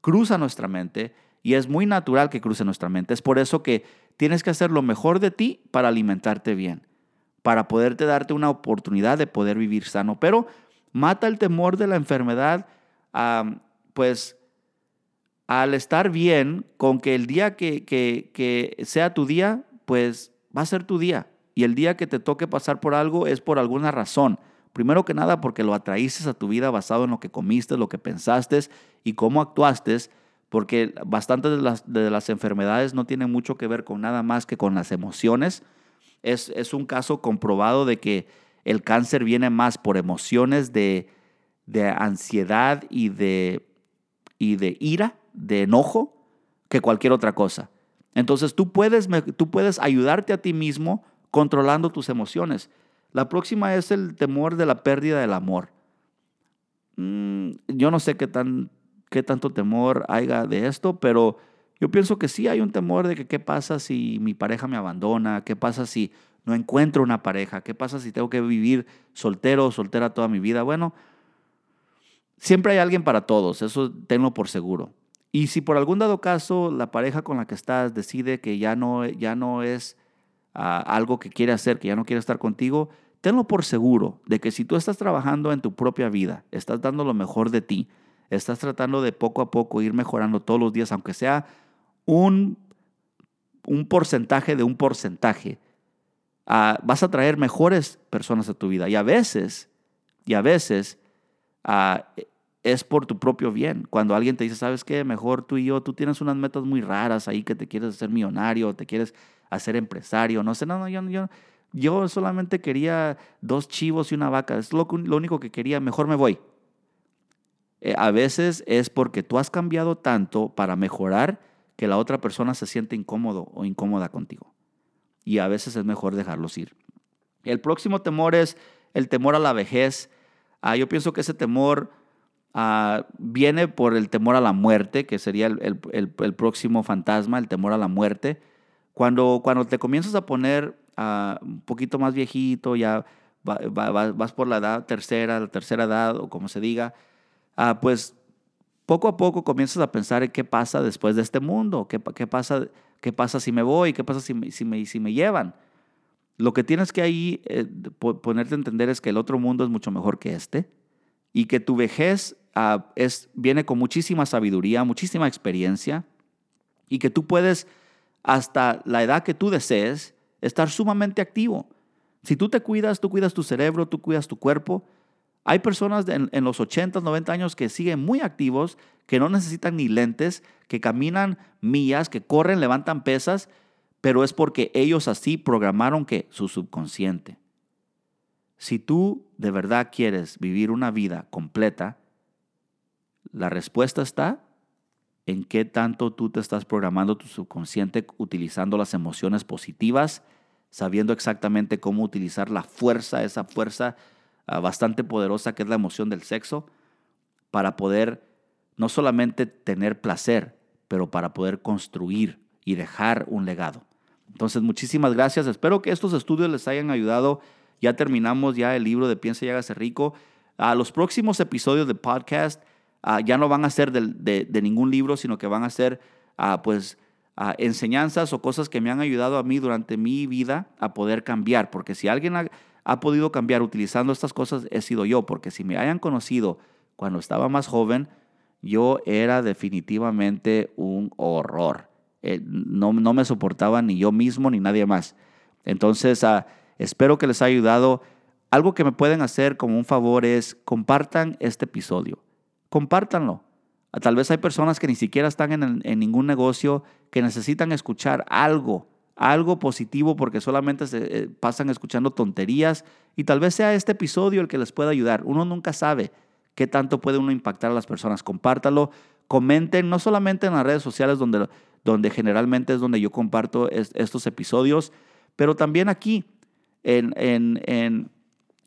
cruza 0.00 0.38
nuestra 0.38 0.68
mente 0.68 1.14
y 1.42 1.54
es 1.54 1.68
muy 1.68 1.86
natural 1.86 2.30
que 2.30 2.40
cruce 2.40 2.64
nuestra 2.64 2.88
mente. 2.88 3.14
Es 3.14 3.22
por 3.22 3.38
eso 3.38 3.62
que 3.62 3.84
tienes 4.16 4.42
que 4.42 4.50
hacer 4.50 4.70
lo 4.70 4.82
mejor 4.82 5.20
de 5.20 5.30
ti 5.30 5.60
para 5.70 5.88
alimentarte 5.88 6.54
bien, 6.54 6.86
para 7.42 7.68
poderte 7.68 8.04
darte 8.04 8.34
una 8.34 8.50
oportunidad 8.50 9.18
de 9.18 9.26
poder 9.26 9.58
vivir 9.58 9.84
sano. 9.84 10.18
Pero 10.18 10.46
mata 10.92 11.26
el 11.28 11.38
temor 11.38 11.76
de 11.76 11.86
la 11.86 11.96
enfermedad 11.96 12.66
pues 13.94 14.36
al 15.46 15.74
estar 15.74 16.10
bien 16.10 16.66
con 16.76 17.00
que 17.00 17.14
el 17.14 17.26
día 17.26 17.56
que, 17.56 17.84
que, 17.84 18.30
que 18.34 18.76
sea 18.84 19.14
tu 19.14 19.26
día, 19.26 19.62
pues 19.84 20.32
va 20.56 20.62
a 20.62 20.66
ser 20.66 20.84
tu 20.84 20.98
día. 20.98 21.28
Y 21.54 21.64
el 21.64 21.74
día 21.74 21.96
que 21.96 22.06
te 22.06 22.18
toque 22.18 22.46
pasar 22.46 22.80
por 22.80 22.94
algo 22.94 23.26
es 23.26 23.40
por 23.40 23.58
alguna 23.58 23.90
razón. 23.90 24.38
Primero 24.76 25.06
que 25.06 25.14
nada 25.14 25.40
porque 25.40 25.64
lo 25.64 25.72
atraíste 25.72 26.28
a 26.28 26.34
tu 26.34 26.48
vida 26.48 26.70
basado 26.70 27.04
en 27.04 27.10
lo 27.10 27.18
que 27.18 27.30
comiste, 27.30 27.78
lo 27.78 27.88
que 27.88 27.96
pensaste 27.96 28.60
y 29.04 29.14
cómo 29.14 29.40
actuaste, 29.40 29.96
porque 30.50 30.94
bastantes 31.06 31.52
de 31.52 31.62
las, 31.62 31.90
de 31.90 32.10
las 32.10 32.28
enfermedades 32.28 32.92
no 32.92 33.06
tienen 33.06 33.32
mucho 33.32 33.56
que 33.56 33.68
ver 33.68 33.84
con 33.84 34.02
nada 34.02 34.22
más 34.22 34.44
que 34.44 34.58
con 34.58 34.74
las 34.74 34.92
emociones. 34.92 35.62
Es, 36.22 36.50
es 36.50 36.74
un 36.74 36.84
caso 36.84 37.22
comprobado 37.22 37.86
de 37.86 37.98
que 37.98 38.26
el 38.66 38.82
cáncer 38.82 39.24
viene 39.24 39.48
más 39.48 39.78
por 39.78 39.96
emociones 39.96 40.74
de, 40.74 41.08
de 41.64 41.88
ansiedad 41.88 42.84
y 42.90 43.08
de, 43.08 43.66
y 44.38 44.56
de 44.56 44.76
ira, 44.78 45.16
de 45.32 45.62
enojo, 45.62 46.14
que 46.68 46.82
cualquier 46.82 47.14
otra 47.14 47.34
cosa. 47.34 47.70
Entonces 48.14 48.54
tú 48.54 48.72
puedes, 48.72 49.08
tú 49.38 49.50
puedes 49.50 49.78
ayudarte 49.78 50.34
a 50.34 50.42
ti 50.42 50.52
mismo 50.52 51.02
controlando 51.30 51.88
tus 51.88 52.10
emociones. 52.10 52.68
La 53.16 53.30
próxima 53.30 53.74
es 53.74 53.92
el 53.92 54.14
temor 54.14 54.56
de 54.56 54.66
la 54.66 54.82
pérdida 54.82 55.18
del 55.18 55.32
amor. 55.32 55.70
Mm, 56.96 57.52
yo 57.66 57.90
no 57.90 57.98
sé 57.98 58.18
qué, 58.18 58.26
tan, 58.26 58.68
qué 59.08 59.22
tanto 59.22 59.54
temor 59.54 60.04
haya 60.10 60.44
de 60.44 60.66
esto, 60.66 61.00
pero 61.00 61.38
yo 61.80 61.90
pienso 61.90 62.18
que 62.18 62.28
sí 62.28 62.46
hay 62.46 62.60
un 62.60 62.72
temor 62.72 63.08
de 63.08 63.16
que 63.16 63.26
qué 63.26 63.40
pasa 63.40 63.78
si 63.78 64.18
mi 64.20 64.34
pareja 64.34 64.66
me 64.66 64.76
abandona, 64.76 65.44
qué 65.46 65.56
pasa 65.56 65.86
si 65.86 66.12
no 66.44 66.54
encuentro 66.54 67.02
una 67.02 67.22
pareja, 67.22 67.62
qué 67.62 67.74
pasa 67.74 68.00
si 68.00 68.12
tengo 68.12 68.28
que 68.28 68.42
vivir 68.42 68.86
soltero 69.14 69.64
o 69.64 69.72
soltera 69.72 70.12
toda 70.12 70.28
mi 70.28 70.38
vida. 70.38 70.62
Bueno, 70.62 70.92
siempre 72.36 72.72
hay 72.72 72.78
alguien 72.80 73.02
para 73.02 73.22
todos, 73.22 73.62
eso 73.62 73.94
tenlo 74.08 74.34
por 74.34 74.48
seguro. 74.48 74.92
Y 75.32 75.46
si 75.46 75.62
por 75.62 75.78
algún 75.78 76.00
dado 76.00 76.20
caso 76.20 76.70
la 76.70 76.90
pareja 76.90 77.22
con 77.22 77.38
la 77.38 77.46
que 77.46 77.54
estás 77.54 77.94
decide 77.94 78.42
que 78.42 78.58
ya 78.58 78.76
no, 78.76 79.06
ya 79.06 79.34
no 79.34 79.62
es 79.62 79.96
ah, 80.52 80.80
algo 80.80 81.18
que 81.18 81.30
quiere 81.30 81.52
hacer, 81.54 81.78
que 81.78 81.88
ya 81.88 81.96
no 81.96 82.04
quiere 82.04 82.20
estar 82.20 82.38
contigo, 82.38 82.90
tenlo 83.20 83.46
por 83.46 83.64
seguro 83.64 84.20
de 84.26 84.40
que 84.40 84.50
si 84.50 84.64
tú 84.64 84.76
estás 84.76 84.96
trabajando 84.96 85.52
en 85.52 85.60
tu 85.60 85.74
propia 85.74 86.08
vida, 86.08 86.44
estás 86.50 86.80
dando 86.80 87.04
lo 87.04 87.14
mejor 87.14 87.50
de 87.50 87.60
ti, 87.60 87.88
estás 88.30 88.58
tratando 88.58 89.02
de 89.02 89.12
poco 89.12 89.42
a 89.42 89.50
poco 89.50 89.82
ir 89.82 89.92
mejorando 89.92 90.40
todos 90.40 90.60
los 90.60 90.72
días, 90.72 90.92
aunque 90.92 91.14
sea 91.14 91.46
un, 92.04 92.58
un 93.66 93.86
porcentaje 93.86 94.56
de 94.56 94.62
un 94.62 94.76
porcentaje, 94.76 95.58
ah, 96.46 96.78
vas 96.82 97.02
a 97.02 97.10
traer 97.10 97.36
mejores 97.36 97.98
personas 98.10 98.48
a 98.48 98.54
tu 98.54 98.68
vida. 98.68 98.88
Y 98.88 98.94
a 98.94 99.02
veces, 99.02 99.68
y 100.24 100.34
a 100.34 100.42
veces, 100.42 100.98
ah, 101.64 102.06
es 102.62 102.82
por 102.82 103.06
tu 103.06 103.18
propio 103.18 103.52
bien. 103.52 103.86
Cuando 103.90 104.14
alguien 104.14 104.36
te 104.36 104.44
dice, 104.44 104.56
¿sabes 104.56 104.82
qué? 104.82 105.04
Mejor 105.04 105.42
tú 105.42 105.56
y 105.56 105.66
yo, 105.66 105.82
tú 105.82 105.92
tienes 105.92 106.20
unas 106.20 106.36
metas 106.36 106.64
muy 106.64 106.80
raras 106.80 107.28
ahí 107.28 107.44
que 107.44 107.54
te 107.54 107.68
quieres 107.68 107.94
hacer 107.94 108.08
millonario, 108.08 108.74
te 108.74 108.86
quieres 108.86 109.14
hacer 109.50 109.76
empresario, 109.76 110.42
no 110.42 110.54
sé, 110.54 110.66
no, 110.66 110.78
no, 110.78 110.88
yo, 110.88 111.00
yo, 111.08 111.28
yo 111.78 112.08
solamente 112.08 112.60
quería 112.60 113.18
dos 113.40 113.68
chivos 113.68 114.10
y 114.10 114.14
una 114.14 114.30
vaca, 114.30 114.58
es 114.58 114.72
lo, 114.72 114.86
lo 114.90 115.16
único 115.16 115.40
que 115.40 115.50
quería, 115.50 115.80
mejor 115.80 116.06
me 116.06 116.14
voy. 116.16 116.38
Eh, 117.80 117.94
a 117.96 118.10
veces 118.10 118.64
es 118.66 118.90
porque 118.90 119.22
tú 119.22 119.38
has 119.38 119.50
cambiado 119.50 119.96
tanto 119.96 120.48
para 120.48 120.76
mejorar 120.76 121.40
que 121.76 121.86
la 121.86 121.98
otra 121.98 122.20
persona 122.20 122.54
se 122.54 122.66
siente 122.66 122.96
incómodo 122.96 123.50
o 123.54 123.64
incómoda 123.64 124.08
contigo. 124.08 124.54
Y 125.24 125.38
a 125.38 125.48
veces 125.48 125.76
es 125.76 125.84
mejor 125.84 126.14
dejarlos 126.14 126.56
ir. 126.58 126.74
El 127.44 127.60
próximo 127.60 128.00
temor 128.00 128.34
es 128.34 128.56
el 128.94 129.08
temor 129.08 129.34
a 129.34 129.38
la 129.38 129.52
vejez. 129.52 130.10
Ah, 130.62 130.76
yo 130.76 130.88
pienso 130.88 131.12
que 131.12 131.20
ese 131.20 131.34
temor 131.34 131.90
Ah, 132.58 133.06
viene 133.18 133.68
por 133.68 133.94
el 133.94 134.08
temor 134.08 134.34
a 134.34 134.40
la 134.40 134.54
muerte, 134.54 135.04
que 135.04 135.18
sería 135.18 135.46
el, 135.46 136.08
próximo 136.08 136.82
fantasma, 136.82 137.38
el 137.38 137.48
temor 137.48 137.74
a 137.74 137.76
la 137.76 137.86
muerte. 137.86 138.40
Cuando, 138.94 139.42
cuando 139.44 139.66
te 139.66 139.78
comienzas 139.78 140.14
a 140.14 140.24
poner 140.24 140.74
ah, 140.96 141.38
un 141.42 141.60
poquito 141.60 141.98
más 141.98 142.14
viejito, 142.14 142.76
ya 142.76 143.04
vas 143.42 144.32
por 144.32 144.48
la 144.48 144.56
edad 144.56 144.86
tercera, 144.86 145.38
la 145.38 145.46
tercera 145.46 145.84
edad, 145.84 146.16
o 146.16 146.28
como 146.28 146.48
se 146.48 146.60
diga, 146.60 146.94
ah, 147.56 147.80
pues 147.80 148.14
poco 148.86 149.08
a 149.08 149.16
poco 149.16 149.44
comienzas 149.44 149.82
a 149.82 149.92
pensar 149.92 150.22
en 150.22 150.30
qué 150.30 150.44
pasa 150.44 150.82
después 150.82 151.16
de 151.16 151.22
este 151.22 151.40
mundo, 151.40 151.86
qué, 151.88 152.00
qué, 152.14 152.26
pasa, 152.26 152.66
qué 153.00 153.12
pasa 153.12 153.40
si 153.40 153.52
me 153.52 153.62
voy, 153.62 153.92
qué 153.92 154.04
pasa 154.04 154.20
si 154.20 154.34
me, 154.34 154.50
si 154.50 154.64
me, 154.64 154.84
si 154.86 155.00
me 155.00 155.12
llevan. 155.12 155.54
Lo 156.38 156.52
que 156.52 156.64
tienes 156.64 156.92
que 156.92 157.02
ahí 157.02 157.40
eh, 157.46 157.66
ponerte 157.98 158.54
a 158.54 158.58
entender 158.58 158.88
es 158.88 159.00
que 159.00 159.10
el 159.10 159.16
otro 159.16 159.38
mundo 159.38 159.64
es 159.64 159.70
mucho 159.70 159.90
mejor 159.90 160.18
que 160.18 160.34
este 160.34 160.68
y 161.32 161.46
que 161.46 161.60
tu 161.60 161.76
vejez 161.76 162.36
Ah, 162.58 162.90
es, 162.96 163.28
viene 163.34 163.66
con 163.66 163.78
muchísima 163.78 164.24
sabiduría, 164.24 164.82
muchísima 164.82 165.28
experiencia 165.28 166.06
y 166.88 166.98
que 166.98 167.10
tú 167.10 167.26
puedes, 167.26 167.66
hasta 168.22 168.80
la 168.86 169.02
edad 169.02 169.24
que 169.24 169.34
tú 169.34 169.50
desees, 169.50 170.14
estar 170.46 170.70
sumamente 170.70 171.20
activo. 171.22 171.68
Si 172.22 172.36
tú 172.36 172.48
te 172.48 172.60
cuidas, 172.60 173.00
tú 173.00 173.10
cuidas 173.10 173.34
tu 173.34 173.42
cerebro, 173.42 173.86
tú 173.86 174.00
cuidas 174.00 174.26
tu 174.26 174.36
cuerpo. 174.36 174.84
Hay 175.44 175.60
personas 175.60 176.08
en, 176.08 176.28
en, 176.32 176.44
los 176.44 176.58
80, 176.60 177.00
90 177.00 177.32
años 177.32 177.54
que 177.54 177.68
siguen 177.68 178.04
muy 178.04 178.20
activos, 178.20 178.78
que 179.06 179.20
no 179.20 179.28
necesitan 179.28 179.76
ni 179.76 179.88
lentes, 179.88 180.42
que 180.66 180.80
caminan 180.80 181.38
millas, 181.60 182.08
que 182.08 182.22
corren, 182.22 182.60
levantan 182.60 183.04
pesas, 183.04 183.48
pero 184.00 184.24
es 184.24 184.32
porque 184.32 184.70
ellos 184.74 185.08
así 185.08 185.36
programaron 185.36 186.04
que 186.04 186.26
su 186.30 186.48
subconsciente. 186.48 187.38
Si 188.56 188.78
tú 188.78 189.26
de 189.36 189.50
verdad 189.50 189.90
quieres 189.92 190.38
vivir 190.38 190.70
una 190.70 190.90
vida 190.90 191.26
completa, 191.30 191.98
la 193.32 193.50
respuesta 193.50 194.02
está 194.02 194.42
en 195.26 195.44
qué 195.44 195.64
tanto 195.64 196.12
tú 196.12 196.30
te 196.30 196.40
estás 196.40 196.64
programando 196.64 197.16
tu 197.16 197.26
subconsciente 197.26 198.06
utilizando 198.16 198.78
las 198.78 198.94
emociones 198.94 199.44
positivas, 199.44 200.22
sabiendo 200.76 201.12
exactamente 201.12 201.80
cómo 201.80 202.02
utilizar 202.02 202.50
la 202.50 202.62
fuerza, 202.62 203.24
esa 203.24 203.44
fuerza 203.44 203.96
ah, 204.46 204.60
bastante 204.60 205.04
poderosa 205.04 205.54
que 205.54 205.62
es 205.62 205.68
la 205.68 205.76
emoción 205.76 206.10
del 206.10 206.22
sexo, 206.22 206.66
para 207.50 207.76
poder 207.76 208.22
no 208.76 208.88
solamente 208.88 209.46
tener 209.46 210.00
placer, 210.00 210.58
pero 210.88 211.10
para 211.10 211.32
poder 211.32 211.62
construir 211.62 212.38
y 212.64 212.74
dejar 212.74 213.24
un 213.28 213.46
legado. 213.46 213.84
Entonces, 214.28 214.60
muchísimas 214.60 215.14
gracias. 215.14 215.46
Espero 215.46 215.80
que 215.80 215.90
estos 215.90 216.12
estudios 216.12 216.50
les 216.50 216.68
hayan 216.68 216.90
ayudado. 216.90 217.40
Ya 217.80 217.96
terminamos 217.96 218.56
ya 218.56 218.76
el 218.76 218.84
libro 218.84 219.08
de 219.08 219.16
Piensa 219.16 219.46
y 219.46 219.48
hágase 219.48 219.72
rico. 219.72 220.12
A 220.58 220.74
los 220.74 220.92
próximos 220.92 221.40
episodios 221.40 221.86
de 221.86 221.94
podcast 221.94 222.62
Ah, 223.08 223.20
ya 223.20 223.38
no 223.38 223.48
van 223.48 223.64
a 223.64 223.70
ser 223.70 223.92
de, 223.92 224.60
ningún 224.62 224.90
libro, 224.90 225.16
sino 225.16 225.38
que 225.38 225.46
van 225.46 225.62
a 225.62 225.70
ser 225.70 226.00
pues 226.64 226.98
ah, 227.36 227.54
enseñanzas 227.58 228.32
o 228.32 228.42
cosas 228.42 228.68
que 228.68 228.80
me 228.80 228.90
han 228.90 229.00
ayudado 229.00 229.38
a 229.38 229.42
mí 229.42 229.58
durante 229.58 229.96
mi 229.96 230.26
vida 230.26 230.68
a 230.78 230.94
poder 230.94 231.24
cambiar. 231.24 231.70
Porque 231.70 231.94
si 231.94 232.08
alguien 232.08 232.34
ha, 232.84 233.00
podido 233.00 233.32
cambiar 233.32 233.62
utilizando 233.62 234.12
estas 234.12 234.32
cosas, 234.32 234.66
he 234.70 234.80
sido 234.80 235.04
yo. 235.04 235.26
Porque 235.26 235.50
si 235.50 235.64
me 235.64 235.76
hayan 235.78 235.98
conocido 235.98 236.58
cuando 236.96 237.18
estaba 237.18 237.48
más 237.48 237.66
joven, 237.66 238.08
yo 238.62 239.00
era 239.06 239.42
definitivamente 239.42 240.72
un 240.76 241.12
horror. 241.16 241.88
Eh, 242.22 242.40
no, 242.44 242.92
no, 242.92 243.12
me 243.12 243.24
soportaba 243.24 243.82
ni 243.82 243.98
yo 243.98 244.12
mismo 244.12 244.50
ni 244.50 244.60
nadie 244.60 244.86
más. 244.86 245.14
Entonces, 245.64 246.24
espero 246.78 247.18
que 247.18 247.26
les 247.26 247.42
haya 247.42 247.54
ayudado. 247.54 248.02
Algo 248.50 248.74
que 248.74 248.84
me 248.84 248.92
pueden 248.92 249.22
hacer 249.22 249.56
como 249.56 249.76
un 249.76 249.84
favor 249.84 250.24
es 250.24 250.56
compartan 250.64 251.36
este 251.40 251.66
episodio 251.66 252.20
compártanlo. 252.76 253.42
Tal 254.00 254.14
vez 254.14 254.30
hay 254.30 254.36
personas 254.38 254.78
que 254.78 254.86
ni 254.86 254.94
siquiera 254.94 255.28
están 255.28 255.52
en, 255.82 255.98
ningún 255.98 256.26
negocio 256.26 256.82
que 257.10 257.22
necesitan 257.22 257.72
escuchar 257.72 258.24
algo, 258.28 258.86
algo 259.14 259.58
positivo 259.58 260.16
porque 260.16 260.40
solamente 260.40 260.86
se 260.86 260.98
eh, 261.18 261.28
pasan 261.28 261.70
escuchando 261.70 262.10
tonterías 262.10 262.84
y 263.16 263.24
tal 263.24 263.40
vez 263.40 263.54
sea 263.54 263.74
este 263.74 263.92
episodio 263.92 264.42
el 264.42 264.48
que 264.48 264.58
les 264.58 264.72
pueda 264.72 264.90
ayudar. 264.90 265.22
Uno 265.24 265.44
nunca 265.46 265.72
sabe 265.72 266.12
qué 266.54 266.66
tanto 266.66 267.00
puede 267.00 267.18
uno 267.18 267.32
impactar 267.32 267.70
a 267.70 267.74
las 267.74 267.86
personas. 267.86 268.22
Compártalo, 268.22 268.90
comenten, 269.28 269.88
no 269.88 269.98
solamente 269.98 270.46
en 270.46 270.52
las 270.52 270.64
redes 270.64 270.82
sociales 270.82 271.18
donde, 271.18 271.48
donde 271.82 272.10
generalmente 272.10 272.74
es 272.74 272.80
donde 272.80 273.00
yo 273.00 273.10
comparto 273.10 273.70
estos 273.70 274.26
episodios, 274.26 274.92
pero 275.36 275.56
también 275.56 275.88
aquí 275.88 276.24
en, 276.82 277.14
en, 277.16 277.62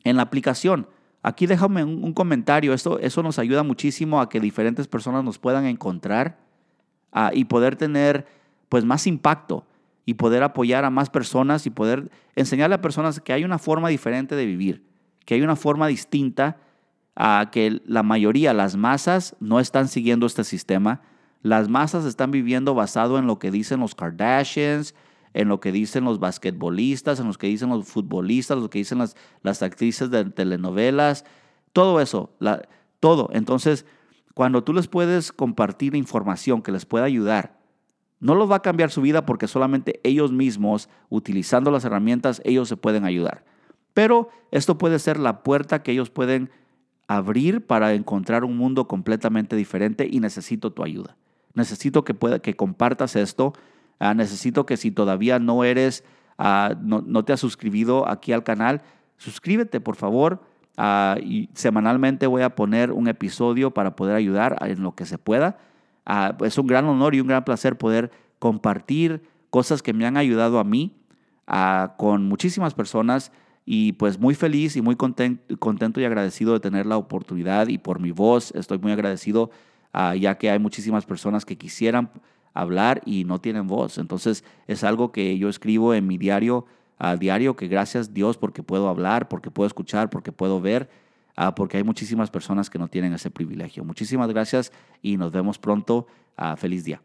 en 0.04 0.16
la 0.16 0.22
aplicación. 0.22 0.88
Aquí 1.22 1.46
déjame 1.46 1.84
un, 1.84 2.12
comentario, 2.14 2.72
eso, 2.72 2.98
eso 2.98 3.22
nos 3.22 3.38
ayuda 3.38 3.62
muchísimo 3.62 4.20
a 4.20 4.28
que 4.28 4.40
diferentes 4.40 4.88
personas 4.88 5.22
nos 5.22 5.38
puedan 5.38 5.66
encontrar 5.66 6.38
ah, 7.12 7.30
y 7.34 7.44
poder 7.44 7.76
tener 7.76 8.26
pues 8.70 8.84
más 8.84 9.06
impacto 9.06 9.66
y 10.06 10.14
poder 10.14 10.42
apoyar 10.42 10.84
a 10.84 10.90
más 10.90 11.10
personas 11.10 11.66
y 11.66 11.70
poder 11.70 12.10
enseñarle 12.36 12.76
a 12.76 12.80
personas 12.80 13.20
que 13.20 13.34
hay 13.34 13.44
una 13.44 13.58
forma 13.58 13.88
diferente 13.90 14.34
de 14.34 14.46
vivir, 14.46 14.82
que 15.26 15.34
hay 15.34 15.42
una 15.42 15.56
forma 15.56 15.88
distinta 15.88 16.56
a 17.14 17.50
que 17.52 17.82
la 17.84 18.02
mayoría, 18.02 18.54
las 18.54 18.76
masas, 18.76 19.36
no 19.40 19.60
están 19.60 19.88
siguiendo 19.88 20.26
este 20.26 20.42
sistema. 20.42 21.02
Las 21.42 21.68
masas 21.68 22.06
están 22.06 22.30
viviendo 22.30 22.74
basado 22.74 23.18
en 23.18 23.26
lo 23.26 23.38
que 23.38 23.50
dicen 23.50 23.80
los 23.80 23.94
Kardashians, 23.94 24.94
en 25.34 25.48
lo 25.48 25.60
que 25.60 25.72
dicen 25.72 26.04
los 26.04 26.18
basquetbolistas, 26.18 27.20
en 27.20 27.28
lo 27.28 27.34
que 27.34 27.46
dicen 27.46 27.68
los 27.70 27.86
futbolistas, 27.86 28.58
lo 28.58 28.70
que 28.70 28.78
dicen 28.78 28.98
las, 28.98 29.16
las 29.42 29.62
actrices 29.62 30.10
de 30.10 30.24
telenovelas, 30.24 31.24
todo 31.72 32.00
eso, 32.00 32.30
todo. 32.98 33.30
Entonces, 33.32 33.86
cuando 34.34 34.64
tú 34.64 34.72
les 34.72 34.88
puedes 34.88 35.32
compartir 35.32 35.94
información 35.94 36.62
que 36.62 36.72
les 36.72 36.84
pueda 36.84 37.04
ayudar, 37.04 37.58
no 38.20 38.34
los 38.34 38.50
va 38.50 38.56
a 38.56 38.62
cambiar 38.62 38.90
su 38.90 39.00
vida 39.00 39.24
porque 39.24 39.48
solamente 39.48 40.00
ellos 40.04 40.30
mismos, 40.30 40.88
utilizando 41.08 41.70
las 41.70 41.84
herramientas, 41.84 42.42
ellos 42.44 42.68
se 42.68 42.76
pueden 42.76 43.04
ayudar. 43.04 43.44
Pero 43.94 44.28
esto 44.50 44.78
puede 44.78 44.98
ser 44.98 45.18
la 45.18 45.42
puerta 45.42 45.82
que 45.82 45.92
ellos 45.92 46.10
pueden 46.10 46.50
abrir 47.08 47.66
para 47.66 47.94
encontrar 47.94 48.44
un 48.44 48.56
mundo 48.56 48.86
completamente 48.86 49.56
diferente 49.56 50.08
y 50.10 50.20
necesito 50.20 50.72
tu 50.72 50.84
ayuda. 50.84 51.16
Necesito 51.54 52.04
que, 52.04 52.14
pueda, 52.14 52.38
que 52.38 52.54
compartas 52.54 53.16
esto. 53.16 53.54
Ah, 54.00 54.14
necesito 54.14 54.64
que 54.64 54.78
si 54.78 54.90
todavía 54.90 55.38
no 55.38 55.62
eres, 55.62 56.04
ah, 56.38 56.74
no, 56.80 57.04
no, 57.06 57.22
te 57.22 57.34
has 57.34 57.40
suscribido 57.40 58.08
aquí 58.08 58.32
al 58.32 58.42
canal, 58.42 58.80
suscríbete 59.18 59.78
por 59.78 59.94
favor. 59.94 60.42
Ah, 60.78 61.16
y 61.22 61.50
semanalmente 61.52 62.26
voy 62.26 62.40
a 62.40 62.54
poner 62.56 62.92
un 62.92 63.08
episodio 63.08 63.72
para 63.72 63.94
poder 63.94 64.16
ayudar 64.16 64.56
en 64.66 64.82
lo 64.82 64.94
que 64.94 65.04
se 65.04 65.18
pueda. 65.18 65.58
es 66.42 66.56
un 66.56 66.66
gran 66.66 66.86
honor 66.86 67.14
y 67.14 67.20
un 67.20 67.28
gran 67.28 67.44
placer 67.44 67.76
poder 67.76 68.10
compartir 68.38 69.22
cosas 69.50 69.82
que 69.82 69.92
me 69.92 70.06
han 70.06 70.16
ayudado 70.16 70.58
a 70.58 70.64
mí 70.64 70.96
con 71.98 72.26
muchísimas 72.26 72.72
personas 72.72 73.32
y 73.66 73.92
pues 73.92 74.18
muy 74.18 74.34
feliz 74.34 74.76
y 74.76 74.82
muy 74.82 74.96
contento, 74.96 76.00
y 76.00 76.04
agradecido 76.04 76.54
de 76.54 76.60
tener 76.60 76.86
la 76.86 76.96
oportunidad 76.96 77.68
y 77.68 77.76
por 77.76 78.00
mi 78.00 78.12
voz 78.12 78.52
estoy 78.54 78.78
muy 78.78 78.92
agradecido 78.92 79.50
ya 80.18 80.38
que 80.38 80.50
hay 80.50 80.58
muchísimas 80.58 81.04
personas 81.04 81.44
que 81.44 81.58
quisieran 81.58 82.10
hablar 82.54 83.02
y 83.04 83.24
no 83.24 83.40
tienen 83.40 83.66
voz. 83.66 83.98
Entonces 83.98 84.44
es 84.66 84.84
algo 84.84 85.12
que 85.12 85.38
yo 85.38 85.48
escribo 85.48 85.94
en 85.94 86.06
mi 86.06 86.18
diario 86.18 86.66
a 86.98 87.16
diario 87.16 87.56
que 87.56 87.66
gracias 87.66 88.12
Dios 88.12 88.36
porque 88.36 88.62
puedo 88.62 88.88
hablar, 88.88 89.28
porque 89.28 89.50
puedo 89.50 89.66
escuchar, 89.66 90.10
porque 90.10 90.32
puedo 90.32 90.60
ver, 90.60 90.90
ah, 91.34 91.54
porque 91.54 91.78
hay 91.78 91.84
muchísimas 91.84 92.30
personas 92.30 92.68
que 92.68 92.78
no 92.78 92.88
tienen 92.88 93.14
ese 93.14 93.30
privilegio. 93.30 93.84
Muchísimas 93.84 94.28
gracias 94.28 94.70
y 95.00 95.16
nos 95.16 95.32
vemos 95.32 95.58
pronto. 95.58 96.06
Ah, 96.36 96.56
feliz 96.56 96.84
día. 96.84 97.00